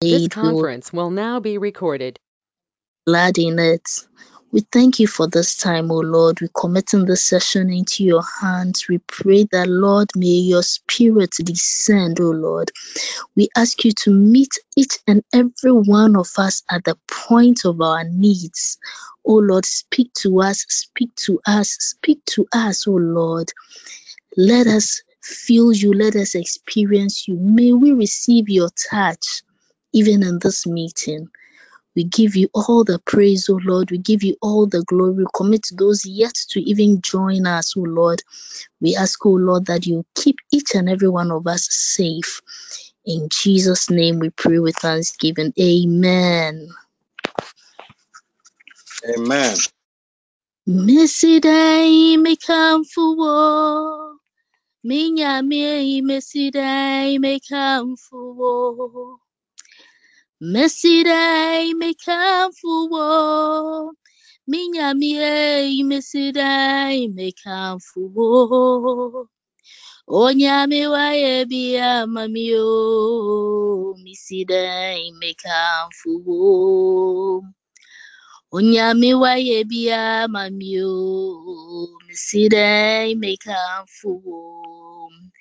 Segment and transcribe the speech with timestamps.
[0.00, 2.20] This conference will now be recorded.
[3.04, 3.82] Glad in it.
[4.52, 6.40] We thank you for this time, O Lord.
[6.40, 8.86] We committing this session into your hands.
[8.88, 12.70] We pray that, Lord, may your spirit descend, O Lord.
[13.34, 17.80] We ask you to meet each and every one of us at the point of
[17.80, 18.78] our needs.
[19.24, 23.50] O Lord, speak to us, speak to us, speak to us, O Lord.
[24.36, 27.36] Let us feel you, let us experience you.
[27.36, 29.42] May we receive your touch
[29.92, 31.28] even in this meeting.
[31.96, 33.90] We give you all the praise, O Lord.
[33.90, 35.12] We give you all the glory.
[35.14, 38.22] We commit those yet to even join us, O Lord.
[38.80, 42.40] We ask, O Lord, that you keep each and every one of us safe.
[43.04, 45.52] In Jesus' name we pray with thanksgiving.
[45.60, 46.68] Amen.
[49.16, 49.56] Amen.
[50.66, 52.16] Missy day
[54.84, 56.56] me and I may missed it.
[56.56, 59.18] I may come for
[60.40, 60.52] me oh.
[60.52, 63.92] missy day me come for war.
[63.98, 64.46] Messidai me kamfuwo.
[64.46, 64.94] Minya oh.
[64.94, 65.78] mie oh.
[65.78, 69.28] mesidai me kamfuwo.
[70.08, 73.94] Onyame waye bia mamio.
[74.02, 77.42] Misidai me kamfuwo.
[78.52, 81.88] Onyame waye bia mamio.
[82.06, 82.14] Me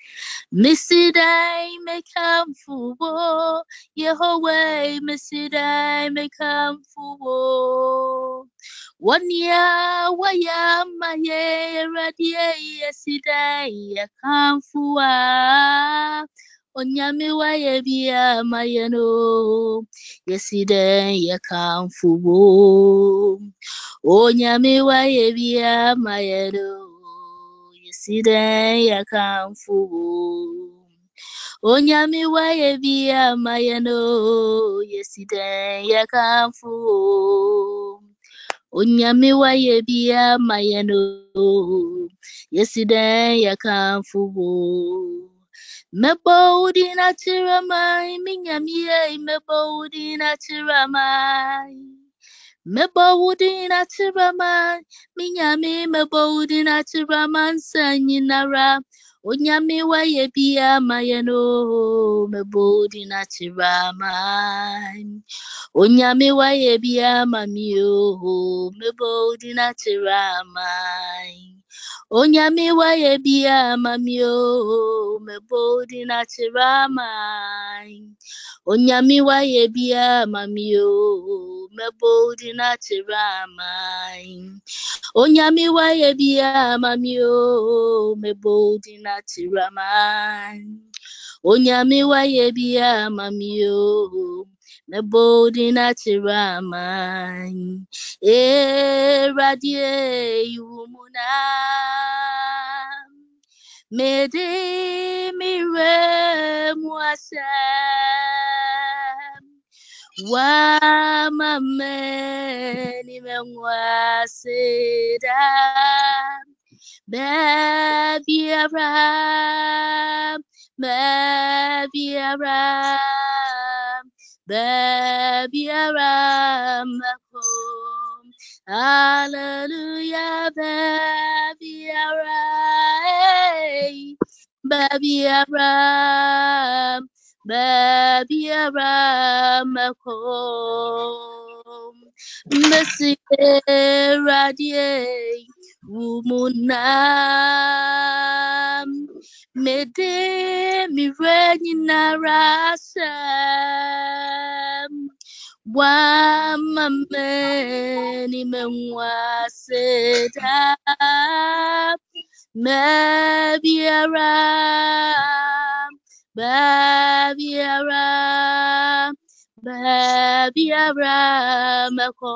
[0.08, 0.52] kamfuwo.
[0.52, 3.64] Misidai me kamfuwo.
[3.96, 8.48] Yahweh Mesidai Mekamfuwo.
[9.00, 15.08] Wanya waya maye radie yesidai yakamfua.
[16.76, 19.86] Onyame waye bia mayeno
[20.28, 23.42] yesidai yakamfuwo.
[24.04, 26.87] Onyame waye bia mayeno
[28.08, 30.08] yesidai yakamfuwo.
[31.64, 33.98] Onyame waye bia mayano
[34.84, 36.72] yesterday yakamfu
[38.72, 41.00] Onyame waye bia mayano
[42.52, 44.22] yesterday yakamfu
[45.92, 52.07] Mebodi na tiramai minyamie mebodi na tiramai
[52.76, 54.84] Mebodi na tiramai
[55.18, 58.82] minyami mebodi na tiraman sanyinara.
[59.30, 65.04] Onyame waye bia mayano mebodi na tiramai
[65.76, 71.57] Onyame waye bia mamio mebodi na tiramai
[72.20, 74.36] Onyame waye bia mamio
[75.26, 77.94] mebodi na tiramai
[78.66, 80.90] Onyame waye bia mamio
[81.78, 84.52] mebodi na tiramai
[85.16, 90.66] Onyame waye bia mamio mebodi na tiramai
[91.44, 93.10] Onyame waye bia
[94.88, 97.82] na tiramai
[98.22, 101.32] E radie yumuna.
[103.92, 107.44] Mede mire muasam
[110.32, 110.52] wa
[111.32, 114.88] mameni mengwasida
[117.10, 120.44] Baby Abraham,
[120.78, 122.18] baby
[124.48, 127.00] baby Abraham,
[127.34, 128.32] home.
[128.68, 130.52] Hallelujah,
[135.28, 137.10] Abraham,
[137.48, 142.02] baby Abraham, home.
[142.54, 143.18] Mercy,
[143.70, 145.57] radiate
[145.88, 146.84] wumunam
[149.64, 150.16] mede
[150.96, 153.08] mire nyinarasam
[157.08, 160.56] wamameni menwaseda
[162.64, 164.34] mebiara
[166.38, 168.08] babiara
[169.66, 171.18] babiara
[171.98, 172.36] mako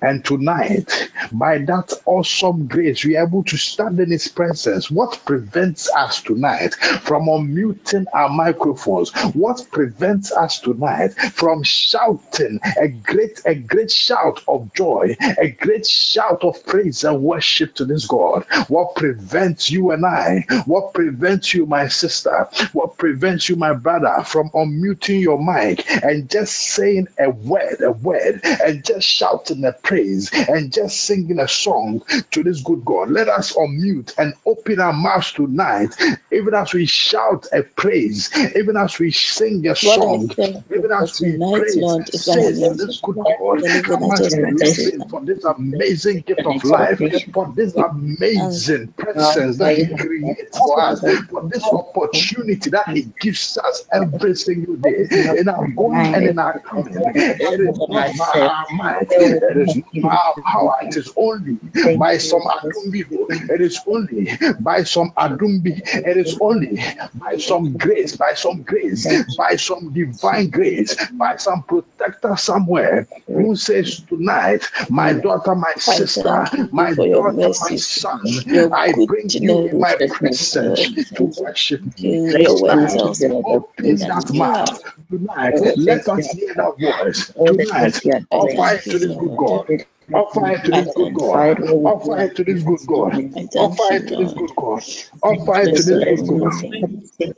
[0.03, 4.91] And tonight, by that awesome grace, we are able to stand in His presence.
[4.91, 9.11] What prevents us tonight from unmuting our microphones?
[9.35, 15.87] What prevents us tonight from shouting a great, a great shout of joy, a great
[15.87, 18.45] shout of praise and worship to this God?
[18.69, 20.45] What prevents you and I?
[20.67, 22.49] What prevents you, my sister?
[22.73, 27.91] What prevents you, my brother, from unmuting your mic and just saying a word, a
[27.91, 33.09] word, and just shouting a praise and just singing a song to this good God?
[33.11, 35.95] Let us unmute and open our mouths tonight,
[36.31, 40.31] even as we shout a praise, even as we sing a song,
[40.75, 41.97] even as we praise Lord.
[41.97, 44.65] and If I say to this good God living, how I much we want to
[44.65, 47.01] love say Him thank for this amazing gift of life,
[47.33, 53.57] for this amazing presence that He creates for us, for this opportunity that He gives
[53.57, 57.03] us every single day in our going and in our coming.
[57.39, 58.41] It is power not by
[58.81, 58.97] our
[59.49, 61.59] it is power, it is only
[61.97, 62.71] by some for
[63.53, 66.79] it is only by some Adumbi, it is only
[67.15, 73.55] by some grace, by some grace, by some divine grace, by some protector somewhere who
[73.55, 78.21] says tonight, My daughter, my sister, my daughter, my son,
[78.71, 82.95] I bring you in my presence to worship me to your word tonight.
[82.95, 84.81] tells us Open that mouth.
[85.09, 85.59] Tonight.
[85.75, 87.31] Let us hear that voice.
[87.45, 88.01] Tonight.
[88.31, 89.67] Offer it to this good Lord.
[89.77, 89.87] God.
[90.13, 91.45] Offer it to this good God.
[91.83, 93.13] Offer it to this good God.
[93.57, 94.83] Offer it to this good God.
[95.23, 96.53] Offer it to this good God.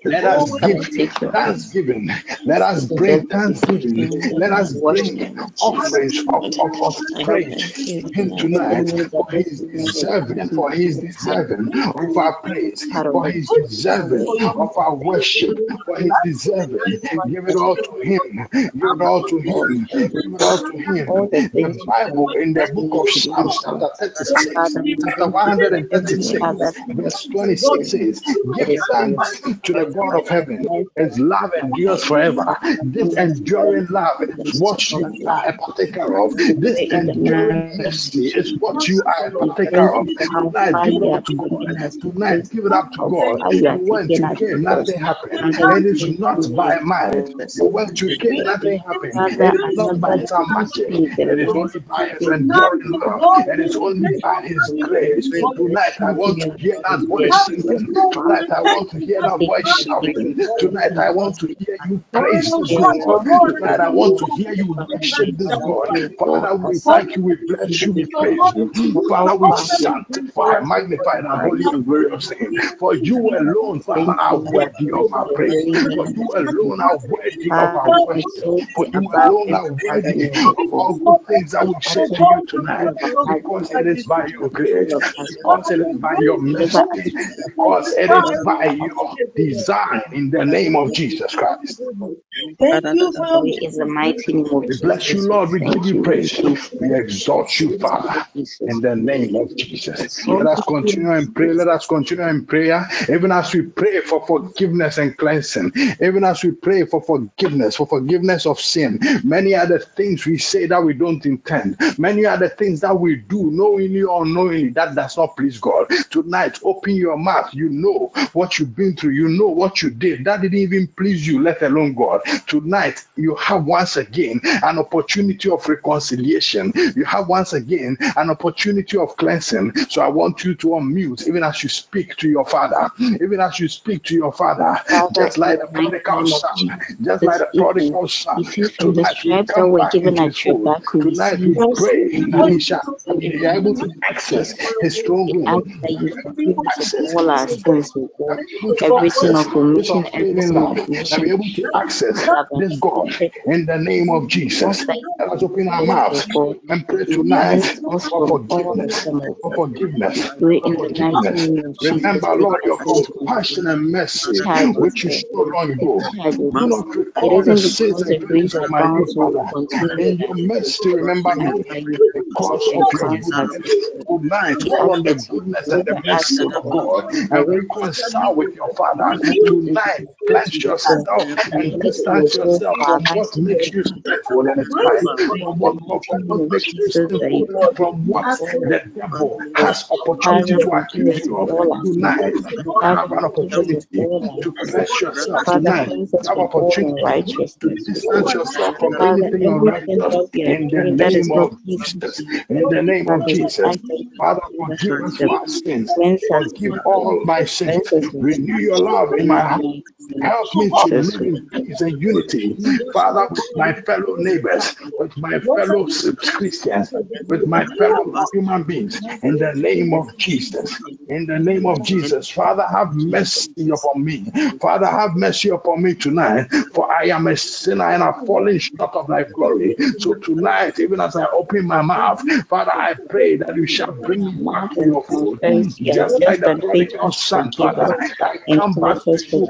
[0.05, 1.33] Let us give and take your place.
[1.33, 2.09] thanksgiving.
[2.45, 4.11] Let us bring thanksgiving.
[4.37, 8.33] Let us bring name of Jesus, offerings of, of, of praise thank you to Him
[8.37, 8.89] tonight.
[8.91, 9.11] tonight.
[9.11, 14.27] For He is deserving, for He is deserving of our praise, for He is deserving
[14.57, 16.99] of our worship, for He is deserving.
[17.29, 18.47] Give it all to Him.
[18.53, 19.87] Give it all to Him.
[19.91, 21.29] Give it all to Him.
[21.55, 28.69] The Bible in the book of Psalms, chapter 36, chapter 136, verse 26 says, Give
[28.91, 30.69] thanks to the God of heaven.
[30.95, 32.57] His love endures forever.
[32.81, 36.33] This enduring love is what you are a partaker of.
[36.57, 40.07] This enduring mercy is what you are a partaker of.
[40.37, 41.67] Tonight, give it all to God.
[42.01, 43.43] Tonight, give it up to God.
[43.49, 45.41] You went, you came, nothing happened.
[45.69, 47.29] It is not by might.
[47.55, 49.21] You went, you came, nothing happened.
[49.39, 50.89] It is not by some magic.
[51.27, 52.13] It is only by
[52.47, 53.47] His enduring love.
[53.47, 55.29] It is only by His grace.
[55.55, 57.87] Tonight, I want to hear that voice singing.
[58.11, 60.35] Tonight, I want to hear that voice shouting.
[60.59, 63.21] Tonight, I want to hear you praise this God.
[63.41, 65.89] Tonight, I want to hear you worship this God.
[66.17, 68.71] Father, we thank you, we bless you, we praise you.
[69.07, 72.53] Father, we sanctify, magnify that holy and glorious name.
[72.79, 75.65] For you alone, Father, are worthy of our praise.
[75.93, 78.53] For you alone are worthy of our worship.
[78.75, 82.93] For you alone are worthy of all good things that we say to you tonight.
[83.27, 84.93] Because it is by your grace,
[85.27, 87.13] because it is by your mercy,
[87.45, 91.81] because it is by your design in the name of Jesus Christ.
[92.59, 93.41] Thank you for your
[94.67, 95.49] We bless you, Lord.
[95.51, 96.39] We give you praise.
[96.79, 100.27] We exalt you, Father, in the name of Jesus.
[100.27, 101.53] Let us continue and pray.
[101.53, 106.43] Let us continue in prayer, even as we pray for forgiveness and cleansing, even as
[106.43, 108.99] we pray for forgiveness, for forgiveness of sin.
[109.23, 113.51] Many other things we say that we don't intend, many other things that we do,
[113.51, 115.87] knowingly or unknowingly, that does not please God.
[116.09, 117.53] Tonight, open your mouth.
[117.53, 120.25] You know what you've been through, you know what you did.
[120.25, 122.21] That didn't even please you, let alone God.
[122.47, 126.73] Tonight, you have once again an opportunity of reconciliation.
[126.95, 129.75] You have once again an opportunity of cleansing.
[129.89, 133.59] So I want you to unmute, even as you speak to your father, even as
[133.59, 134.79] you speak to your father,
[135.11, 138.43] just like the prodigal son, just like the prodigal son.
[138.79, 140.75] Tonight we come back into his fold.
[140.99, 142.09] Tonight we pray
[142.59, 142.81] shall
[143.19, 146.33] be able to access his access his stronghold, that be able
[148.75, 150.77] to access this unfailing love,
[151.09, 153.07] that be able to access this God
[153.45, 154.85] in the name of Jesus.
[155.19, 156.27] Let us open our mouths
[156.69, 157.63] and pray tonight
[158.09, 159.07] for forgiveness,
[159.41, 160.31] for forgiveness,
[160.61, 161.49] for forgiveness.
[161.81, 164.41] Remember, Lord, your compassion and mercy,
[164.77, 166.03] which you showed long ago.
[166.53, 169.45] Do not recall the sins and iniquities of my youth, Father.
[169.97, 171.51] In your mercy, remember me
[172.13, 173.47] because of your.
[174.07, 179.17] Tonight, call on the goodness and the mercy of God and reconcile with your Father.
[179.45, 185.09] Tonight, cleanse yourself and distance yourself from what makes you sinful sight,
[185.39, 188.27] from what, from what makes you sinful, from what
[188.61, 191.51] the devil has opportunity to accuse you of.
[191.81, 194.09] Tonight, you have an opportunity
[194.41, 195.45] to cleanse yourself.
[195.45, 197.23] Tonight, you have opportunity
[197.61, 201.94] to distance yourself from anything unrighteous in the name of Jesus.
[202.01, 202.23] Jesus.
[202.49, 203.77] In the name of Jesus.
[204.17, 205.93] Father, forgive us for our sins.
[206.27, 207.93] Forgive all my sins.
[208.19, 209.61] Renew your love in my heart.
[210.21, 212.57] Help me to live in peace and unity,
[212.93, 215.87] Father, with my fellow neighbors, with my fellow
[216.33, 216.93] Christians,
[217.27, 220.79] with my fellow human beings, in the name of Jesus.
[221.09, 224.25] In the name of Jesus, Father, have mercy upon me.
[224.61, 228.95] Father, have mercy upon me tonight, for I am a sinner and I've fallen short
[228.95, 229.75] of thy glory.
[229.99, 234.43] So tonight, even as I open my mouth, Father, I pray that you shall bring
[234.45, 235.39] back your fold.
[235.89, 239.49] Just like the prodigal son, Father, I come back to you.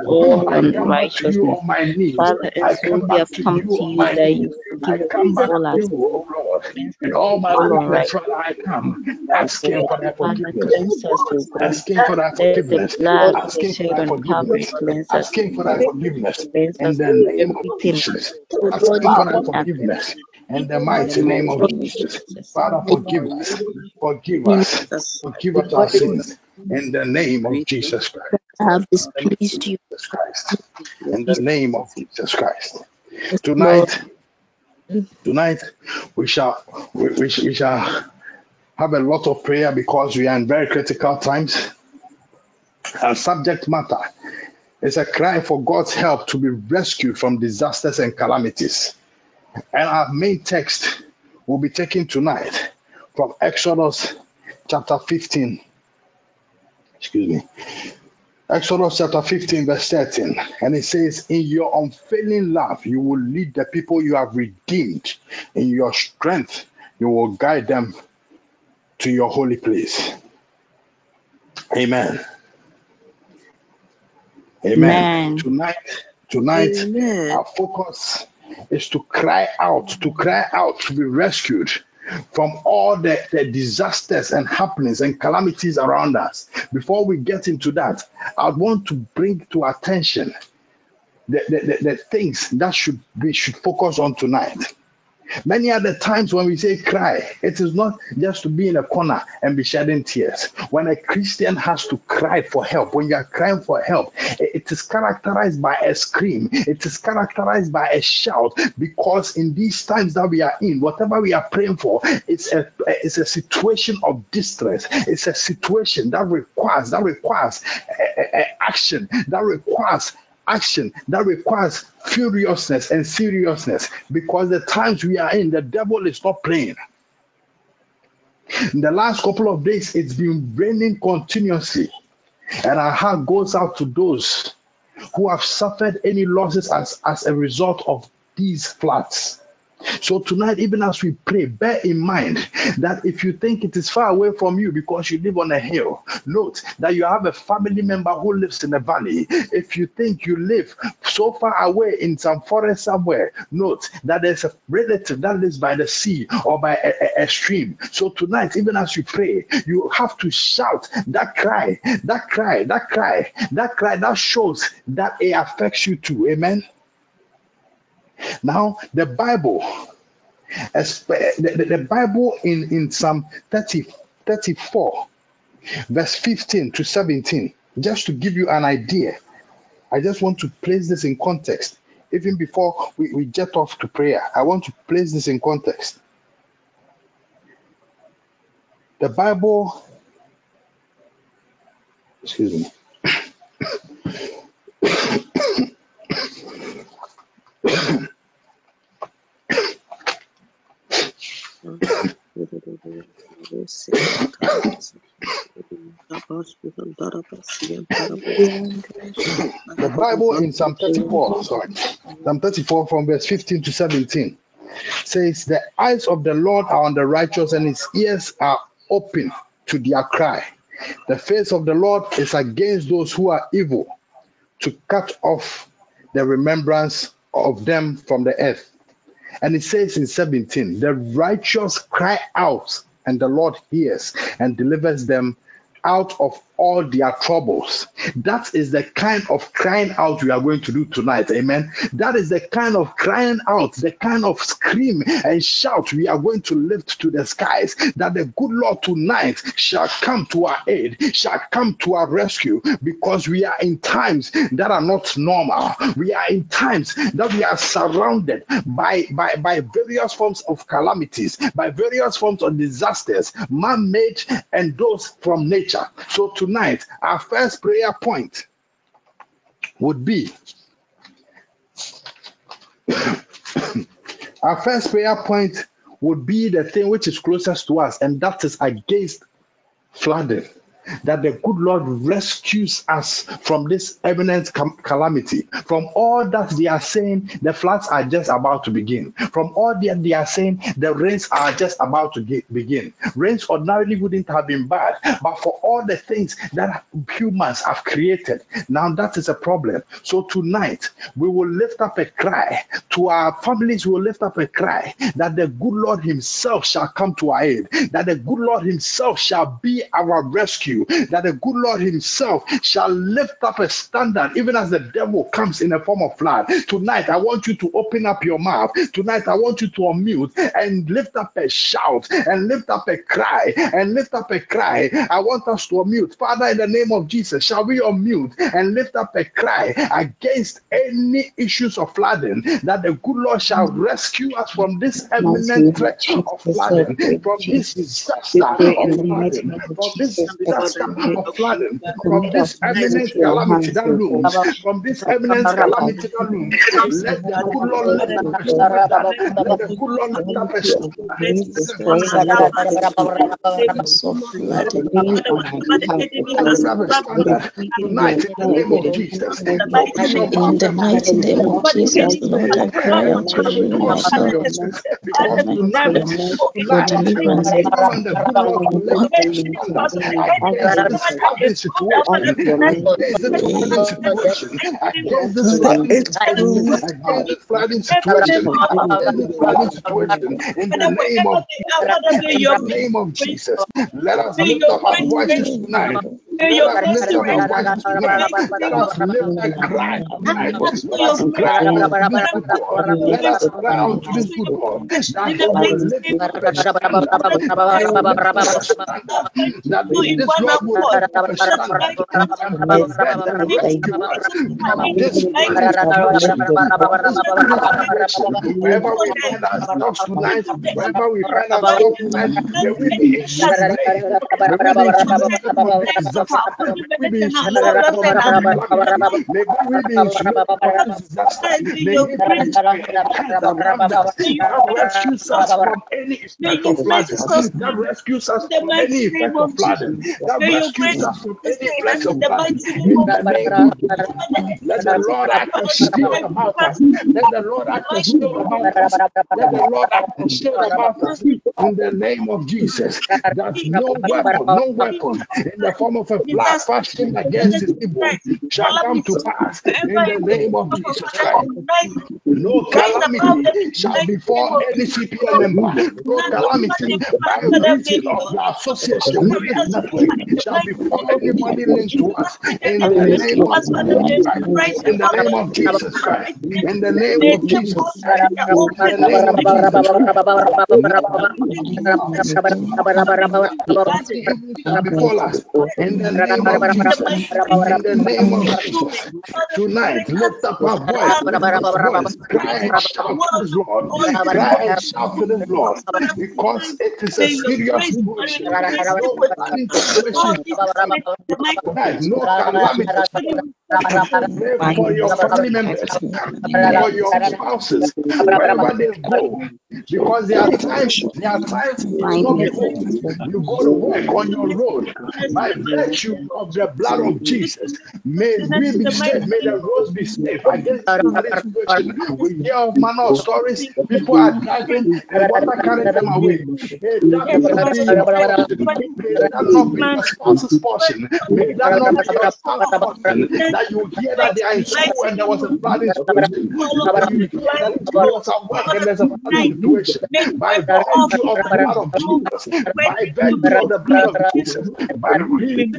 [0.87, 2.33] Back to you on my knees.
[2.61, 4.55] I come to you on my knees.
[4.83, 6.63] I come back to you, oh Lord.
[7.03, 8.99] In all my weakness, Father, I come
[9.33, 10.85] asking for thy forgiveness.
[11.61, 12.97] asking for thy forgiveness,
[13.35, 14.73] asking for thy forgiveness,
[15.11, 16.47] asking for thy forgiveness.
[16.79, 18.33] in the name of Jesus,
[18.71, 20.15] asking for thy forgiveness
[20.49, 22.21] in the mighty name of Jesus.
[22.53, 23.55] Father, forgive us,
[23.99, 24.87] forgive us,
[25.21, 26.37] forgive us our sins
[26.69, 28.35] in the name of Jesus Christ.
[28.59, 29.77] have displeased you.
[31.11, 32.83] In the name of Jesus Christ.
[33.43, 34.01] Tonight,
[35.23, 35.61] tonight
[36.15, 38.05] we shall we, we, we shall
[38.77, 41.69] have a lot of prayer because we are in very critical times.
[43.01, 43.97] Our subject matter
[44.81, 48.93] is a cry for God's help to be rescued from disasters and calamities.
[49.73, 51.03] And our main text
[51.47, 52.71] will be taken tonight
[53.15, 54.15] from Exodus
[54.67, 55.61] chapter 15.
[56.97, 57.47] Excuse me.
[58.49, 60.39] Exodus chapter 15, verse 13.
[60.61, 65.15] And it says, In your unfailing love, you will lead the people you have redeemed.
[65.55, 66.65] In your strength,
[66.99, 67.95] you will guide them
[68.99, 70.13] to your holy place.
[71.75, 72.23] Amen.
[74.65, 75.09] Amen.
[75.37, 75.75] Tonight,
[76.29, 77.29] tonight, Amen.
[77.29, 78.27] our focus
[78.69, 81.69] is to cry out, to cry out to be rescued
[82.33, 86.49] from all the, the disasters and happenings and calamities around us.
[86.73, 88.03] Before we get into that,
[88.37, 90.33] I want to bring to attention
[91.27, 94.57] the, the, the, the things that should we should focus on tonight.
[95.45, 98.83] Many other times when we say cry, it is not just to be in a
[98.83, 100.45] corner and be shedding tears.
[100.69, 104.71] When a Christian has to cry for help, when you are crying for help, it
[104.71, 110.13] is characterized by a scream, it is characterized by a shout, because in these times
[110.15, 114.29] that we are in, whatever we are praying for, it's a it's a situation of
[114.31, 114.87] distress.
[115.07, 117.61] It's a situation that requires that requires
[117.99, 120.13] a, a- a action, that requires
[120.47, 126.23] action that requires furiousness and seriousness because the times we are in, the devil is
[126.23, 126.75] not playing.
[128.73, 131.89] In the last couple of days, it's been raining continuously,
[132.63, 134.53] and our heart goes out to those
[135.15, 139.41] who have suffered any losses as, as a result of these floods.
[140.01, 142.37] So tonight, even as we pray, bear in mind
[142.77, 145.59] that if you think it is far away from you because you live on a
[145.59, 149.27] hill, note that you have a family member who lives in a valley.
[149.29, 154.43] If you think you live so far away in some forest somewhere, note that there's
[154.43, 157.77] a relative that lives by the sea or by a, a- a stream.
[157.91, 162.89] So tonight, even as you pray, you have to shout that cry, that cry, that
[162.89, 166.27] cry, that cry that shows that it affects you too.
[166.29, 166.63] Amen.
[168.43, 169.63] Now, the Bible
[171.37, 173.85] The, Bible in, in Psalm 30
[174.25, 175.07] 34
[175.89, 179.17] verse 15 to 17, just to give you an idea,
[179.91, 181.77] I just want to place this in context.
[182.11, 185.99] Even before we, we get off to prayer, I want to place this in context.
[188.99, 189.83] The Bible,
[192.23, 192.71] excuse me,
[209.77, 211.69] the Bible in Psalm 34, sorry,
[212.23, 214.37] Psalm 34 from verse 15 to 17
[215.05, 219.31] says, The eyes of the Lord are on the righteous, and his ears are open
[219.67, 220.45] to their cry.
[221.07, 223.87] The face of the Lord is against those who are evil,
[224.61, 225.69] to cut off
[226.13, 228.71] the remembrance of them from the earth.
[229.41, 235.05] And it says in 17, the righteous cry out, and the Lord hears and delivers
[235.05, 235.37] them
[235.83, 237.87] out of all their troubles.
[238.15, 241.31] That is the kind of crying out we are going to do tonight.
[241.31, 241.71] Amen.
[241.93, 246.17] That is the kind of crying out, the kind of scream and shout we are
[246.17, 250.57] going to lift to the skies that the good Lord tonight shall come to our
[250.67, 255.73] aid, shall come to our rescue because we are in times that are not normal.
[255.95, 261.37] We are in times that we are surrounded by, by, by various forms of calamities,
[261.55, 264.21] by various forms of disasters, man made
[264.53, 265.85] and those from nature.
[266.09, 268.47] So tonight, our first prayer point
[269.79, 270.31] would be
[274.43, 275.65] our first prayer point
[276.01, 279.23] would be the thing which is closest to us, and that is against
[279.91, 280.47] flooding
[281.03, 284.51] that the good Lord rescues us from this imminent
[284.83, 289.53] calamity, from all that they are saying the floods are just about to begin, from
[289.55, 292.21] all that they are saying the rains are just about to
[292.51, 292.93] begin.
[293.15, 298.43] Rains ordinarily wouldn't have been bad, but for all the things that humans have created,
[298.69, 299.83] now that is a problem.
[300.03, 304.37] So tonight we will lift up a cry to our families, we will lift up
[304.37, 308.39] a cry that the good Lord Himself shall come to our aid, that the good
[308.39, 313.59] Lord Himself shall be our rescue you that the good Lord Himself shall lift up
[313.59, 316.47] a standard even as the devil comes in a form of flood.
[316.67, 318.71] Tonight, I want you to open up your mouth.
[318.93, 322.97] Tonight, I want you to unmute and lift up a shout and lift up a
[322.97, 324.89] cry and lift up a cry.
[325.09, 326.17] I want us to unmute.
[326.17, 330.61] Father, in the name of Jesus, shall we unmute and lift up a cry against
[330.71, 335.99] any issues of flooding that the good Lord shall rescue us from this imminent threat
[336.27, 338.45] of flooding, from this disaster
[338.77, 340.64] of flooding, from this disaster
[342.03, 347.63] from this eminent calamity that looms, from this eminent calamity that looms, let the good
[347.65, 348.83] Lord lift up a standard.
[349.37, 350.61] Let the good Lord lift up a.
[357.81, 359.43] Tonight, in the name of Jesus,
[359.75, 364.01] open your mouth In the mighty name of Jesus, Lord, I cry unto you, my
[364.11, 364.47] God.
[366.67, 367.53] For deliverance.
[370.41, 371.07] I this
[377.47, 378.55] flooding situation,
[380.73, 381.43] the name of
[382.27, 386.01] in the name of Jesus, let us lift up our voices tonight.
[386.41, 388.27] Let us lift up our voices tonight.
[388.59, 390.55] Let us lift a cry tonight.
[390.85, 392.85] Let us cry unto this good God.
[393.05, 394.81] Let us cry unto this good God
[395.13, 397.01] that He will lift up a standard.
[397.23, 397.49] That He
[397.87, 399.03] will lift up a standard.
[399.65, 399.85] That
[400.17, 404.29] this Lord will lift up a standard and, and prevent and rescue us
[404.65, 406.35] from this flooding situation.
[406.77, 408.25] From this flooding situation.
[408.61, 413.23] Wherever we find ourselves tonight, wherever we find ourselves tonight, may we be
[417.01, 419.05] May us from any of flooding.
[428.29, 429.07] Us from any
[429.37, 430.03] of flooding.
[430.25, 432.61] Us from any of flooding.
[434.61, 435.51] Let the Lord act.
[437.13, 438.07] Let the Lord act.
[439.33, 440.11] Let the Lord act.
[441.59, 443.01] In the name of Jesus.
[443.31, 448.19] That no weapon, no weapon in the form of a flood fashioned against his people.
[448.49, 449.63] shall come to pass.
[449.83, 451.49] In the name of Jesus Christ.
[452.27, 455.73] No calamity shall befall any CPN member.
[456.05, 462.11] No calamity by reason of the association with this network shall befall anybody linked to
[462.13, 462.39] us.
[462.63, 463.95] In the name of Jesus
[464.27, 464.49] Christ.
[464.85, 466.33] In the name of Jesus Christ.
[466.63, 468.23] In the name of Jesus Christ.
[468.61, 470.23] In the name of Jesus Christ.
[473.67, 475.45] No calamity shall befall us.
[475.77, 476.25] In the the.
[479.55, 481.25] Tonight, lift up our voice.
[482.29, 482.69] Cry
[484.79, 485.79] shout to Lord.
[486.17, 487.97] Because it is a serious
[491.27, 492.01] tonight.
[492.01, 492.27] No
[494.75, 495.81] for your family members,
[496.71, 499.41] for your spouses, wherever they go.
[499.89, 504.93] Because there are times, there are times you go to work on your road
[505.95, 507.73] by virtue of the blood of Jesus.
[508.05, 509.27] May we be saved.
[509.27, 510.85] May the roads be safe against
[511.35, 511.93] situation.
[512.17, 513.67] We hear of manner stories.
[513.89, 516.47] People are driving and water carrying them away.
[516.81, 518.69] May that not be your portion.
[518.97, 521.09] May not be your spouse's portion.
[521.29, 523.27] May that not be your spouse's portion.
[523.51, 526.49] that you hear that they are in school and there was a flooding situation.
[526.93, 528.09] That you hear that Lord.
[528.13, 530.01] was at work and there's a tonight, situation.
[530.37, 534.05] By way for all virtue of the blood of Jesus, by virtue of the blood
[534.05, 535.25] of Jesus, by the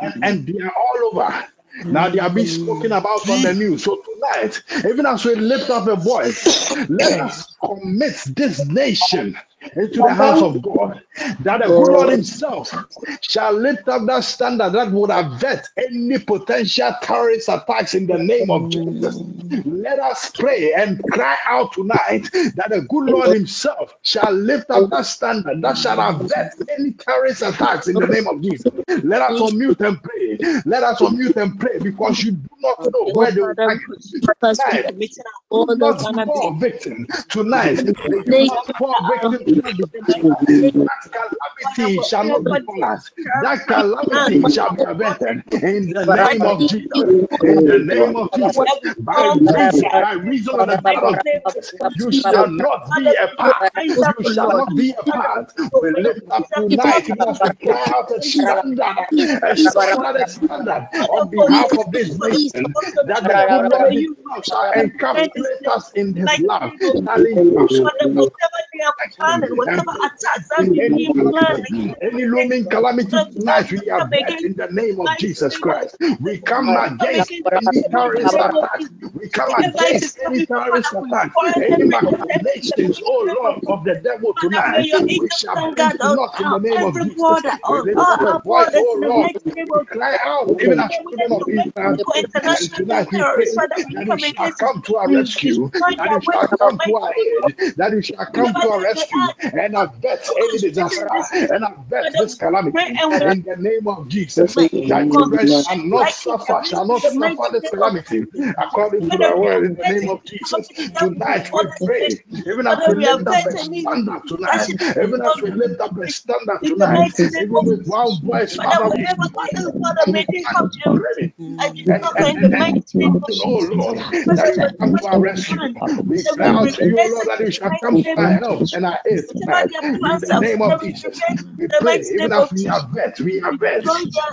[0.00, 1.46] and, and they are all over.
[1.84, 3.84] Now they are being spoken about on the news.
[3.84, 9.38] So tonight, even as we lift up a voice, let us commit this nation
[9.76, 11.02] into the hands of God,
[11.40, 11.84] that the oh.
[11.84, 12.72] good Lord Himself
[13.20, 18.50] shall lift up that standard that would avert any potential terrorist attacks in the name
[18.50, 19.20] of Jesus.
[19.64, 24.90] Let us pray and cry out tonight that the good Lord Himself shall lift up
[24.90, 28.72] that standard that shall avert any terrorist attacks in the name of Jesus.
[29.04, 30.38] Let us unmute and pray.
[30.64, 33.82] Let us unmute and pray because you do not know where they will target.
[34.32, 34.94] Tonight,
[35.50, 37.06] do not fall victim.
[37.28, 37.84] Tonight,
[38.26, 39.62] may you not fall victim to
[40.84, 43.10] that calamity shall not befall us.
[43.40, 47.10] That calamity shall be averted in the name of Jesus.
[47.42, 48.78] In the name of Jesus.
[48.98, 53.72] By reason, by reason of the blood of Jesus, you shall not be a part.
[54.06, 55.52] You shall not be a part.
[55.80, 59.06] We lift up tonight, we out a standard,
[59.42, 62.74] a standard, standard on behalf of this nation,
[63.06, 63.34] that the
[63.88, 68.28] Himself shall encapsulate us in His love, shall encapsulate
[69.44, 71.66] us whatever they have planned and and whatever attacks that in may any be planned
[71.68, 75.96] calamity, any looming calamity tonight, we are met in the name of Jesus Christ.
[76.20, 78.82] We come against any terrorist attack.
[79.14, 84.88] We come against any terrorist attack, any machinations, oh Lord, of the devil tonight.
[85.16, 87.38] We shall stand bring guard to on, naught in the name of Jesus.
[87.66, 89.32] We lift up voice, oh Lord.
[89.72, 91.98] We cry out, even as children of Israel.
[92.54, 93.62] And tonight we pray
[93.94, 96.94] that come shall come to our rescue, that you shall works in the come to
[96.96, 99.27] our aid, that you shall come to our rescue.
[99.42, 101.32] And avert For any disaster this?
[101.50, 104.56] and avert Father, this calamity in the name of Jesus.
[104.56, 108.26] might Thy children shall not suffer, shall not suffer this calamity
[108.58, 110.68] according to Father, the we word in the name of Jesus.
[110.70, 113.80] calamity that will Tonight we pray, even as we we lift up a betting any
[113.80, 114.68] standard tonight,
[115.02, 118.90] even as we lift up a standard in tonight, even with one voice, Father, Father,
[118.96, 120.32] we wherever they are, Father, stand may mm.
[120.32, 123.24] they oh come to ready and, disaster and, in the and, and mighty name of
[123.44, 123.98] oh Lord,
[124.34, 125.60] that you come to our rescue.
[126.06, 129.00] We Father, cry to you, Lord, that you shall come to our help and our
[130.04, 131.22] In the name of Jesus,
[131.58, 133.90] we pray, even as we avert, we avert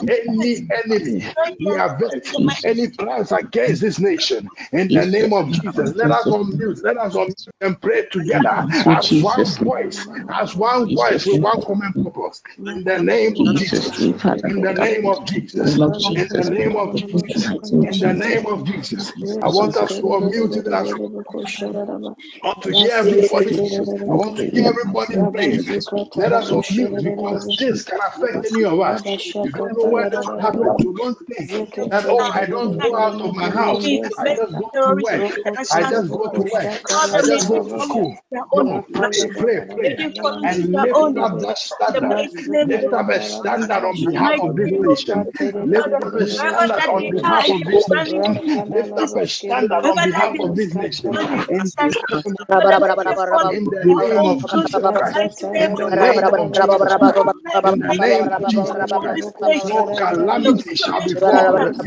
[0.08, 1.24] any enemy,
[1.60, 4.50] we avert any plans against this nation.
[4.74, 9.12] In the name of Jesus, let us unmute, let us unmute and pray together as
[9.14, 12.44] one voice, as one voice with one common purpose.
[12.58, 14.10] In the name of Jesus,
[14.46, 15.80] in the name of Jesus,
[16.16, 19.14] in the name of Jesus, in the name of Jesus.
[19.42, 22.92] I want us to unmute even as I want to hear.
[24.10, 25.60] I want to hear everybody pray.
[26.16, 29.04] Let us unmute because this can affect any of us.
[29.42, 30.76] You don't know where this will happen.
[30.80, 31.50] You don't think
[31.92, 34.00] that, oh, I don't go out of my house.
[34.20, 35.26] I just go to work.
[35.72, 36.72] I just go to work.
[37.14, 38.18] I just go to school.
[38.54, 39.98] No, pray, pray, pray.
[40.44, 42.26] And lift up that standard.
[42.64, 45.30] Lift up a standard on behalf of this nation.
[45.64, 48.40] Lift up a standard on behalf of this nation.
[48.68, 51.20] Lift up a standard on behalf of this nation.
[51.50, 51.72] In
[53.52, 55.20] in the name of Jesus Christ.
[55.58, 57.26] In the name of Jesus Christ.
[57.64, 59.32] In the name of Jesus Christ.
[59.64, 61.78] No calamity shall befall this.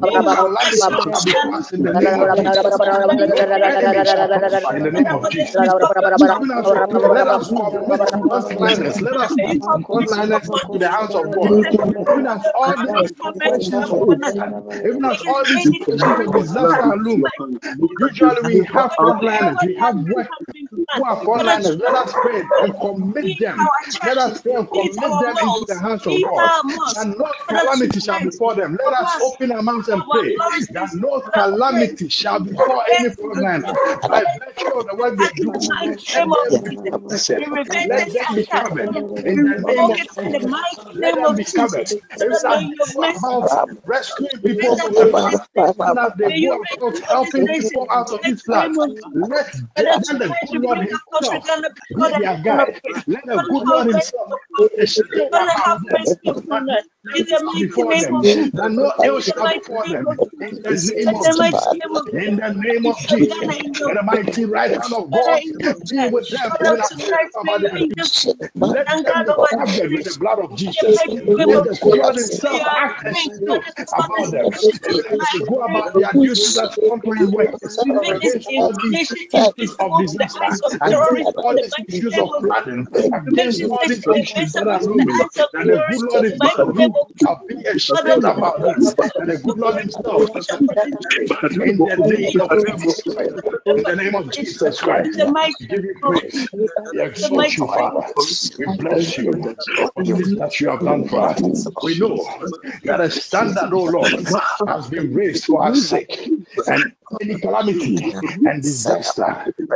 [0.00, 2.80] No calamity shall befall us in the name of Jesus.
[3.38, 5.74] No enemy shall prosper in the name of Jesus.
[6.16, 7.52] Even as we pray, let us.
[8.98, 9.38] Let us
[9.92, 11.68] into the house of God.
[12.06, 13.02] Even as all these
[13.42, 13.86] danger,
[14.84, 17.24] even as all these situations of disaster loom,
[17.98, 19.62] usually we have frontliners.
[19.64, 20.28] We have work
[20.96, 23.70] who are frontliners, let us pray and commit them.
[24.02, 26.52] Let us pray and commit them into the hands of God.
[26.96, 28.78] And no calamity shall befall them.
[28.84, 34.24] Let us open our mouths and pray that no calamity shall befall any frontliner by
[34.24, 35.52] virtue of the work they do.
[35.78, 36.68] Let them be.
[38.14, 38.92] Them covered
[39.24, 40.56] in the name of Jesus.
[40.94, 41.88] Let them be covered.
[42.22, 46.56] Even as they go about rescuing people from the flood, even as they go
[47.08, 48.70] helping people out of this flood,
[49.14, 49.46] let,
[49.78, 51.44] let the good Lord Himself
[52.04, 52.80] their guide.
[53.06, 54.40] Let the good Lord Himself
[57.06, 57.26] them.
[57.26, 58.20] That no shall before them.
[58.54, 60.08] That no ill shall befall them.
[60.50, 61.68] In the name of Jesus.
[62.12, 63.42] In the name of Jesus.
[63.86, 66.14] Let the mighty right hand of God be with them,
[66.58, 68.26] even as they go about their duties.
[68.56, 71.02] Let them be covered with the blood of Jesus.
[71.44, 74.52] Let the good Lord Himself act as shield about them.
[74.88, 79.96] Even as they go about their duties as frontline workers against all these issues of
[79.96, 82.86] disaster, against all these issues of flooding,
[83.28, 86.76] against all these issues that are looming, that the good Lord Himself
[87.16, 87.78] shall be a
[88.28, 90.30] about that the good Lord Himself
[91.50, 93.04] in the name of Jesus.
[93.66, 95.18] In the name of Jesus Christ,
[95.60, 96.48] we give you praise.
[96.92, 98.06] We exalt you, Father.
[98.58, 99.32] We bless you
[99.76, 101.40] for all that you have done for us.
[101.82, 102.16] We know
[102.84, 104.12] that a standard, oh Lord,
[104.68, 106.28] has been raised for our sake,
[106.68, 109.24] and any calamity and disaster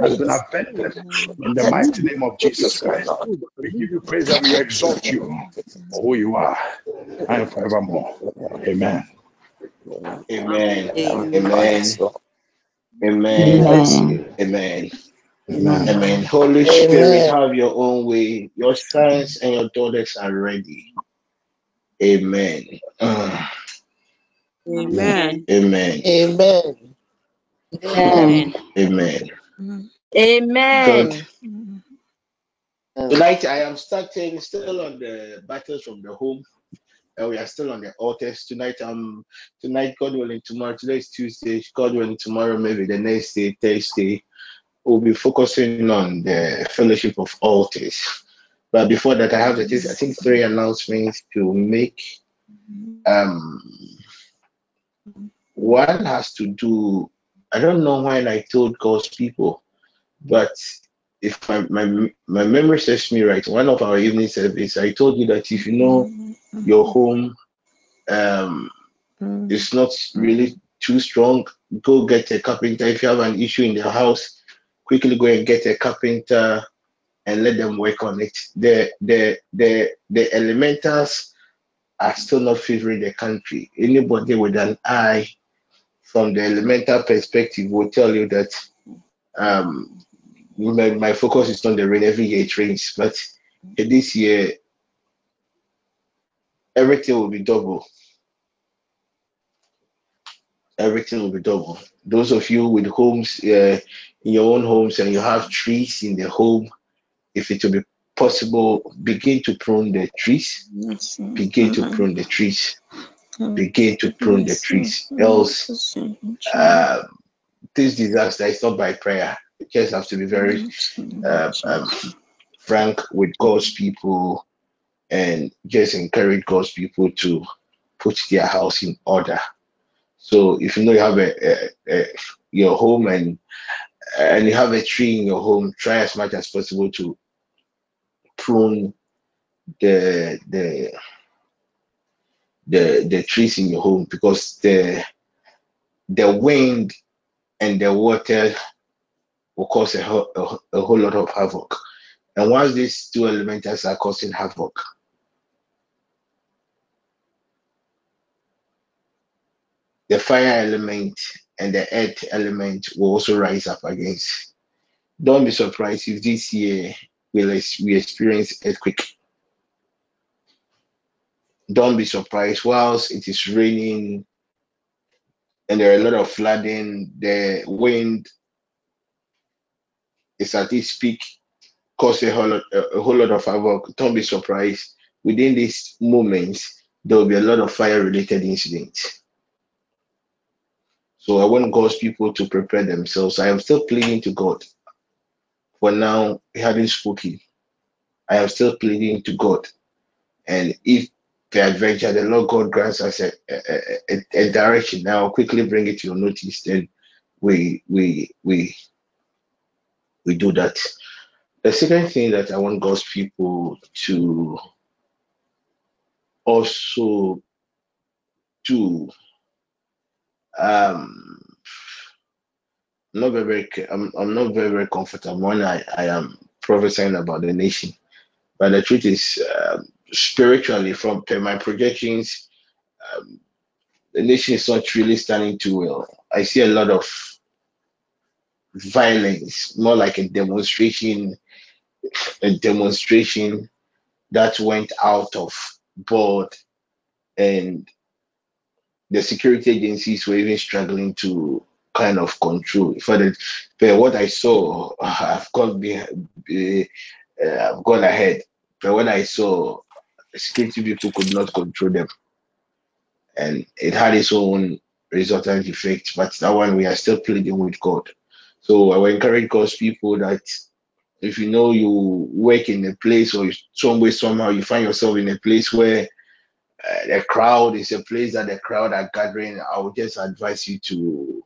[0.03, 0.97] has been averted
[1.43, 3.11] in the mighty name of Jesus Christ.
[3.57, 5.41] We give you praise and we exalt you
[5.91, 6.59] for who you are
[7.29, 8.17] and forevermore.
[8.67, 9.07] Amen.
[10.31, 10.91] Amen.
[10.99, 11.97] Amen.
[13.03, 13.41] Amen.
[14.41, 14.91] Amen.
[15.51, 15.89] Amen.
[15.89, 16.25] Amen.
[16.25, 18.51] Holy Spirit, have your own way.
[18.57, 20.95] Your sons and your daughters are ready.
[22.03, 22.65] Amen.
[24.69, 25.45] Amen.
[25.51, 26.03] amen.
[26.07, 26.90] Amen.
[27.73, 28.55] Amen.
[28.79, 29.31] Amen.
[29.59, 29.91] Amen.
[30.85, 31.27] Good.
[32.97, 36.43] Tonight I am starting still on the battles from the home.
[37.21, 38.81] Uh, we are still on the altars tonight.
[38.81, 39.25] Um,
[39.61, 40.77] tonight, God willing, tomorrow.
[40.77, 41.63] Today is Tuesday.
[41.75, 44.25] God willing, tomorrow, maybe the next day, Thursday,
[44.85, 48.25] we'll be focusing on the fellowship of altars.
[48.73, 52.03] But before that, I have I think three announcements to make.
[53.07, 53.99] Um,
[55.55, 57.11] one has to do.
[57.53, 59.63] I don't know when I told God's people,
[60.23, 60.53] but
[61.23, 65.19] if my, my my memory serves me right, one of our evening service, I told
[65.19, 66.11] you that if you know
[66.65, 67.35] your home
[68.09, 68.71] um
[69.49, 71.47] is not really too strong,
[71.83, 72.87] go get a carpenter.
[72.87, 74.43] If you have an issue in the house,
[74.85, 76.63] quickly go and get a carpenter
[77.27, 78.37] and let them work on it.
[78.57, 81.35] The the the the elementals
[82.01, 83.71] are still not favoring the country.
[83.79, 85.29] Anybody with an eye
[86.13, 88.53] from the elemental perspective will tell you that
[89.39, 89.99] um
[90.57, 93.15] my, my focus is on the rain every year it rains, but
[93.77, 94.53] this year
[96.77, 97.87] everything will be double.
[100.79, 101.79] Everything will be double.
[102.05, 103.79] Those of you with homes uh,
[104.23, 106.69] in your own homes and you have trees in the home,
[107.35, 107.83] if it will be
[108.17, 110.69] possible, begin to prune the trees.
[111.35, 112.81] Begin to prune the trees.
[113.55, 115.11] Begin to prune the trees.
[115.19, 115.97] Else,
[116.53, 117.03] uh,
[117.75, 119.37] this disaster is not by prayer.
[119.59, 120.69] You just have to be very
[121.25, 121.89] uh, um,
[122.59, 124.47] frank with God's people
[125.11, 127.45] and just encourage God's people to
[127.99, 129.39] put their house in order.
[130.19, 132.07] So if you know you have a, a, a
[132.53, 133.39] your home and
[134.19, 137.17] and you have a tree in your home, try as much as possible to
[138.37, 138.93] prune
[139.81, 140.93] the the
[142.71, 145.05] the the trees in your home because the
[146.09, 146.95] the wind
[147.61, 148.55] and the water
[149.57, 151.77] will cause a, whole- a, a whole lot of havoc.
[152.37, 154.79] And once these two elementals are causing havoc,
[160.09, 161.19] the fire element
[161.59, 164.55] and the earth element will also rise up against.
[165.23, 166.95] Don't be surprised if this year
[167.35, 169.17] we'll we experience earthquake.
[171.73, 174.25] Don't be surprised whilst it is raining
[175.71, 178.29] and there are a lot of flooding, the wind
[180.41, 181.23] is at its peak,
[181.97, 183.95] cause a whole lot, a, whole lot of havoc.
[183.95, 184.97] Don't be surprised.
[185.23, 189.23] Within these moments, there will be a lot of fire related incidents.
[191.19, 193.39] So I want God's people to prepare themselves.
[193.39, 194.65] I am still pleading to God.
[195.79, 197.39] For now, He hadn't spoken.
[198.29, 199.69] I am still pleading to God.
[200.49, 201.09] And if
[201.51, 203.81] peradventure the Lord God grants us a, a,
[204.11, 206.63] a, a direction, now I'll quickly bring it to your notice.
[206.63, 206.89] Then
[207.41, 208.77] we we we
[210.27, 210.79] we do that.
[211.63, 213.77] The second thing that I want God's people
[214.07, 214.59] to
[216.47, 217.43] also
[218.67, 219.11] do,
[220.59, 221.41] um,
[223.15, 227.17] I'm not very, very I'm, I'm not very, very comfortable when I, I am prophesying
[227.17, 227.93] about the nation.
[228.59, 232.49] But the truth is, um, spiritually, from my projections,
[233.17, 233.41] um,
[234.13, 236.07] the nation is not really standing too well.
[236.33, 237.05] I see a lot of
[238.75, 241.37] violence, more like a demonstration,
[242.43, 243.69] a demonstration
[244.33, 245.53] that went out of
[245.97, 246.55] board,
[247.37, 247.89] and
[249.11, 252.95] the security agencies were even struggling to kind of control.
[253.01, 253.37] For the,
[253.79, 256.85] but what I saw, I've gone behind, uh,
[257.45, 258.43] I've gone ahead.
[258.81, 259.81] But what I saw,
[260.37, 262.09] security people could not control them,
[263.37, 264.81] and it had its own
[265.13, 266.17] resultant effect.
[266.17, 268.09] But that one, we are still pleading with God.
[268.61, 270.43] So I will encourage God's people that
[271.21, 271.91] if you know you
[272.33, 276.09] work in a place or some way somehow you find yourself in a place where
[276.89, 280.67] uh, the crowd is a place that the crowd are gathering, I would just advise
[280.67, 281.45] you to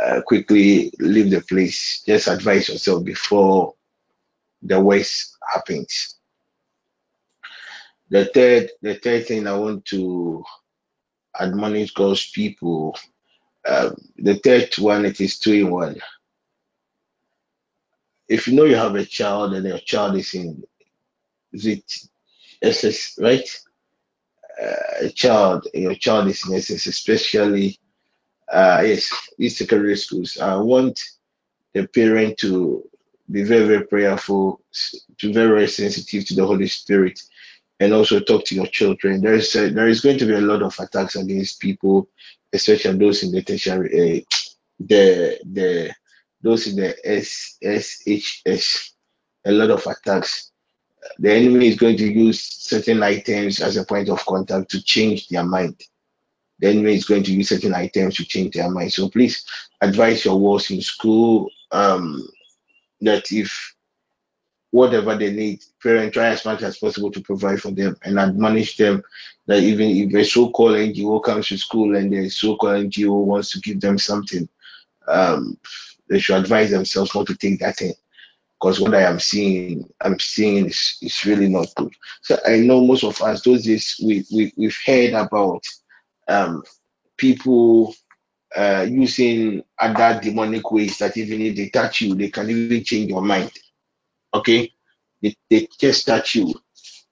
[0.00, 2.02] uh, quickly leave the place.
[2.06, 3.74] Just advise yourself before
[4.62, 6.16] the worst happens.
[8.14, 10.44] The third, the third thing I want to
[11.40, 12.96] admonish God's people.
[13.66, 15.96] Um, the third one, it is two in one.
[18.28, 20.62] If you know you have a child and your child is in
[21.52, 21.92] is it
[22.62, 23.48] SS, right?
[24.62, 27.80] Uh, a child, your child is in SS, especially
[28.48, 30.38] uh, yes, these secondary schools.
[30.38, 31.02] I want
[31.72, 32.88] the parent to
[33.28, 34.60] be very, very prayerful,
[35.18, 37.20] to be very, very sensitive to the Holy Spirit,
[37.84, 39.20] and also talk to your children.
[39.20, 42.08] There is there is going to be a lot of attacks against people,
[42.52, 44.20] especially those in the tertiary, uh,
[44.80, 45.94] the the
[46.42, 48.90] those in the S, SHS.
[49.44, 50.50] A lot of attacks.
[51.18, 55.28] The enemy is going to use certain items as a point of contact to change
[55.28, 55.78] their mind.
[56.60, 58.94] The enemy is going to use certain items to change their mind.
[58.94, 59.44] So please
[59.82, 61.50] advise your wards in school.
[61.70, 62.26] Um,
[63.02, 63.73] that if
[64.74, 68.76] whatever they need, parents try as much as possible to provide for them and admonish
[68.76, 69.00] them
[69.46, 73.60] that even if a so-called NGO comes to school and the so-called NGO wants to
[73.60, 74.48] give them something,
[75.06, 75.56] um,
[76.08, 77.92] they should advise themselves not to take that in.
[78.60, 81.94] Because what I am seeing, I'm seeing is, is really not good.
[82.22, 85.62] So I know most of us, those days we, we we've heard about
[86.26, 86.64] um,
[87.16, 87.94] people
[88.56, 93.10] uh, using other demonic ways that even if they touch you, they can even change
[93.10, 93.52] your mind.
[94.34, 94.72] Okay,
[95.22, 96.52] they, they just touch you.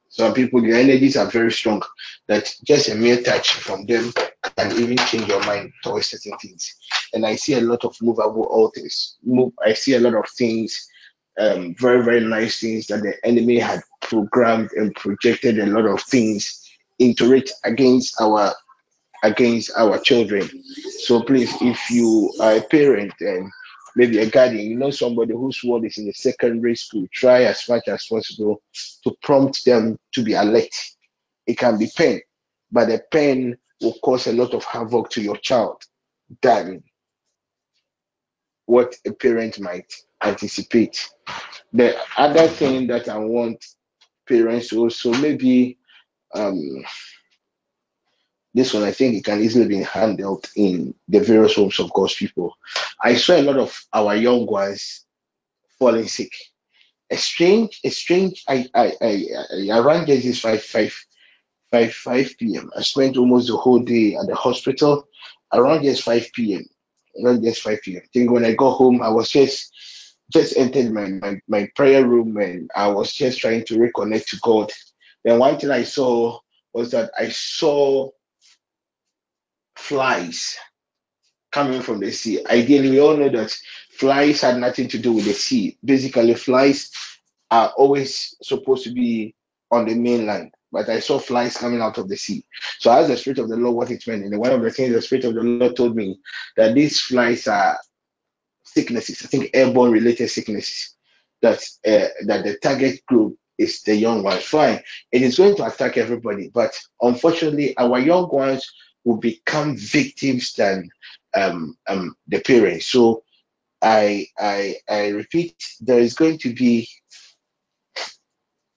[0.08, 1.82] Some people, their energies are very strong.
[2.28, 4.12] That just a mere touch from them
[4.56, 6.74] can even change your mind towards certain things.
[7.14, 9.16] And I see a lot of movable altars.
[9.22, 9.52] Move.
[9.64, 10.88] I see a lot of things,
[11.38, 16.02] um, very very nice things that the enemy had programmed and projected a lot of
[16.02, 16.62] things
[16.98, 18.52] into it against our
[19.22, 20.48] against our children.
[21.00, 23.50] So please, if you are a parent and
[23.96, 27.68] maybe a guardian, you know somebody whose word is in the secondary school, try as
[27.68, 28.62] much as possible
[29.04, 30.74] to prompt them to be alert.
[31.46, 32.20] It can be pen,
[32.70, 35.82] but the pen will cause a lot of havoc to your child.
[36.42, 36.82] than
[38.66, 39.92] what a parent might
[40.24, 41.08] anticipate.
[41.72, 43.64] The other thing that I want
[44.28, 45.78] parents also maybe
[46.34, 46.84] um,
[48.54, 52.14] this one I think it can easily be handled in the various homes of God's
[52.14, 52.56] people.
[53.00, 55.04] I saw a lot of our young ones
[55.78, 56.32] falling sick.
[57.10, 58.44] A strange, a strange.
[58.48, 59.26] I I I,
[59.72, 60.94] I, ran this five five
[61.72, 62.70] 5 5 p.m.
[62.76, 65.08] I spent almost the whole day at the hospital
[65.52, 66.64] around just 5 p.m.
[67.22, 68.02] Around just 5 p.m.
[68.04, 69.72] I think when I got home, I was just
[70.32, 74.38] just entered my, my, my prayer room and I was just trying to reconnect to
[74.42, 74.70] God.
[75.24, 76.38] Then one thing I saw
[76.72, 78.10] was that I saw
[79.82, 80.56] flies
[81.50, 82.44] coming from the sea.
[82.46, 83.56] Ideally, we all know that
[83.98, 85.76] flies had nothing to do with the sea.
[85.84, 86.90] Basically, flies
[87.50, 89.34] are always supposed to be
[89.70, 92.44] on the mainland, but I saw flies coming out of the sea.
[92.78, 94.24] So I asked the Spirit of the Lord what it meant.
[94.24, 96.18] And one of the things the Spirit of the Lord told me
[96.56, 97.76] that these flies are
[98.64, 100.94] sicknesses, I think airborne related sicknesses,
[101.42, 104.44] that uh, that the target group is the young ones.
[104.44, 104.80] Fine,
[105.10, 108.70] it is going to attack everybody, but unfortunately, our young ones
[109.04, 110.88] will become victims than
[111.34, 112.86] um, um, the parents.
[112.86, 113.22] So
[113.80, 116.88] I I I repeat, there is going to be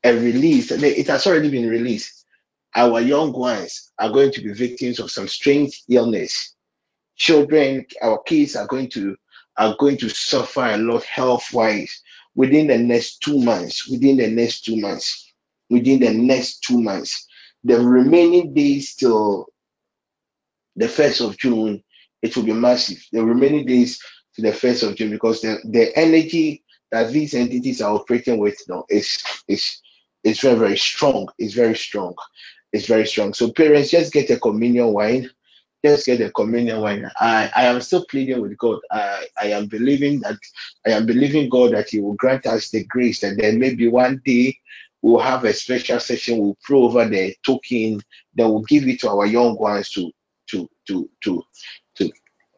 [0.04, 0.72] a release.
[0.72, 2.26] It has already been released.
[2.76, 6.56] Our young ones are going to be victims of some strange illness.
[7.16, 9.16] Children, our kids are going to
[9.58, 12.02] are going to suffer a lot health wise
[12.36, 13.88] within the next two months.
[13.90, 15.34] Within the next two months.
[15.70, 17.28] Within the next two months.
[17.64, 19.48] The remaining days till
[20.76, 21.84] the first of June,
[22.22, 23.04] it will be massive.
[23.12, 24.00] The remaining days
[24.36, 28.58] to the first of June, because the, the energy that these entities are operating with
[28.68, 29.82] you know, is is
[30.24, 31.28] is very, very strong.
[31.38, 32.16] It's very strong.
[32.74, 33.34] It's very strong.
[33.34, 35.30] So parents, just get a communion wine.
[35.84, 37.10] Just get a communion wine.
[37.20, 38.80] I, I am still pleading with God.
[38.92, 40.38] I, I am believing that
[40.86, 44.20] I am believing God that He will grant us the grace that then maybe one
[44.26, 44.58] day
[45.04, 46.40] we'll have a special session.
[46.40, 48.02] We'll pray over the token.
[48.34, 50.12] Then we'll give it to our young ones to
[50.88, 51.44] to to
[51.96, 52.12] to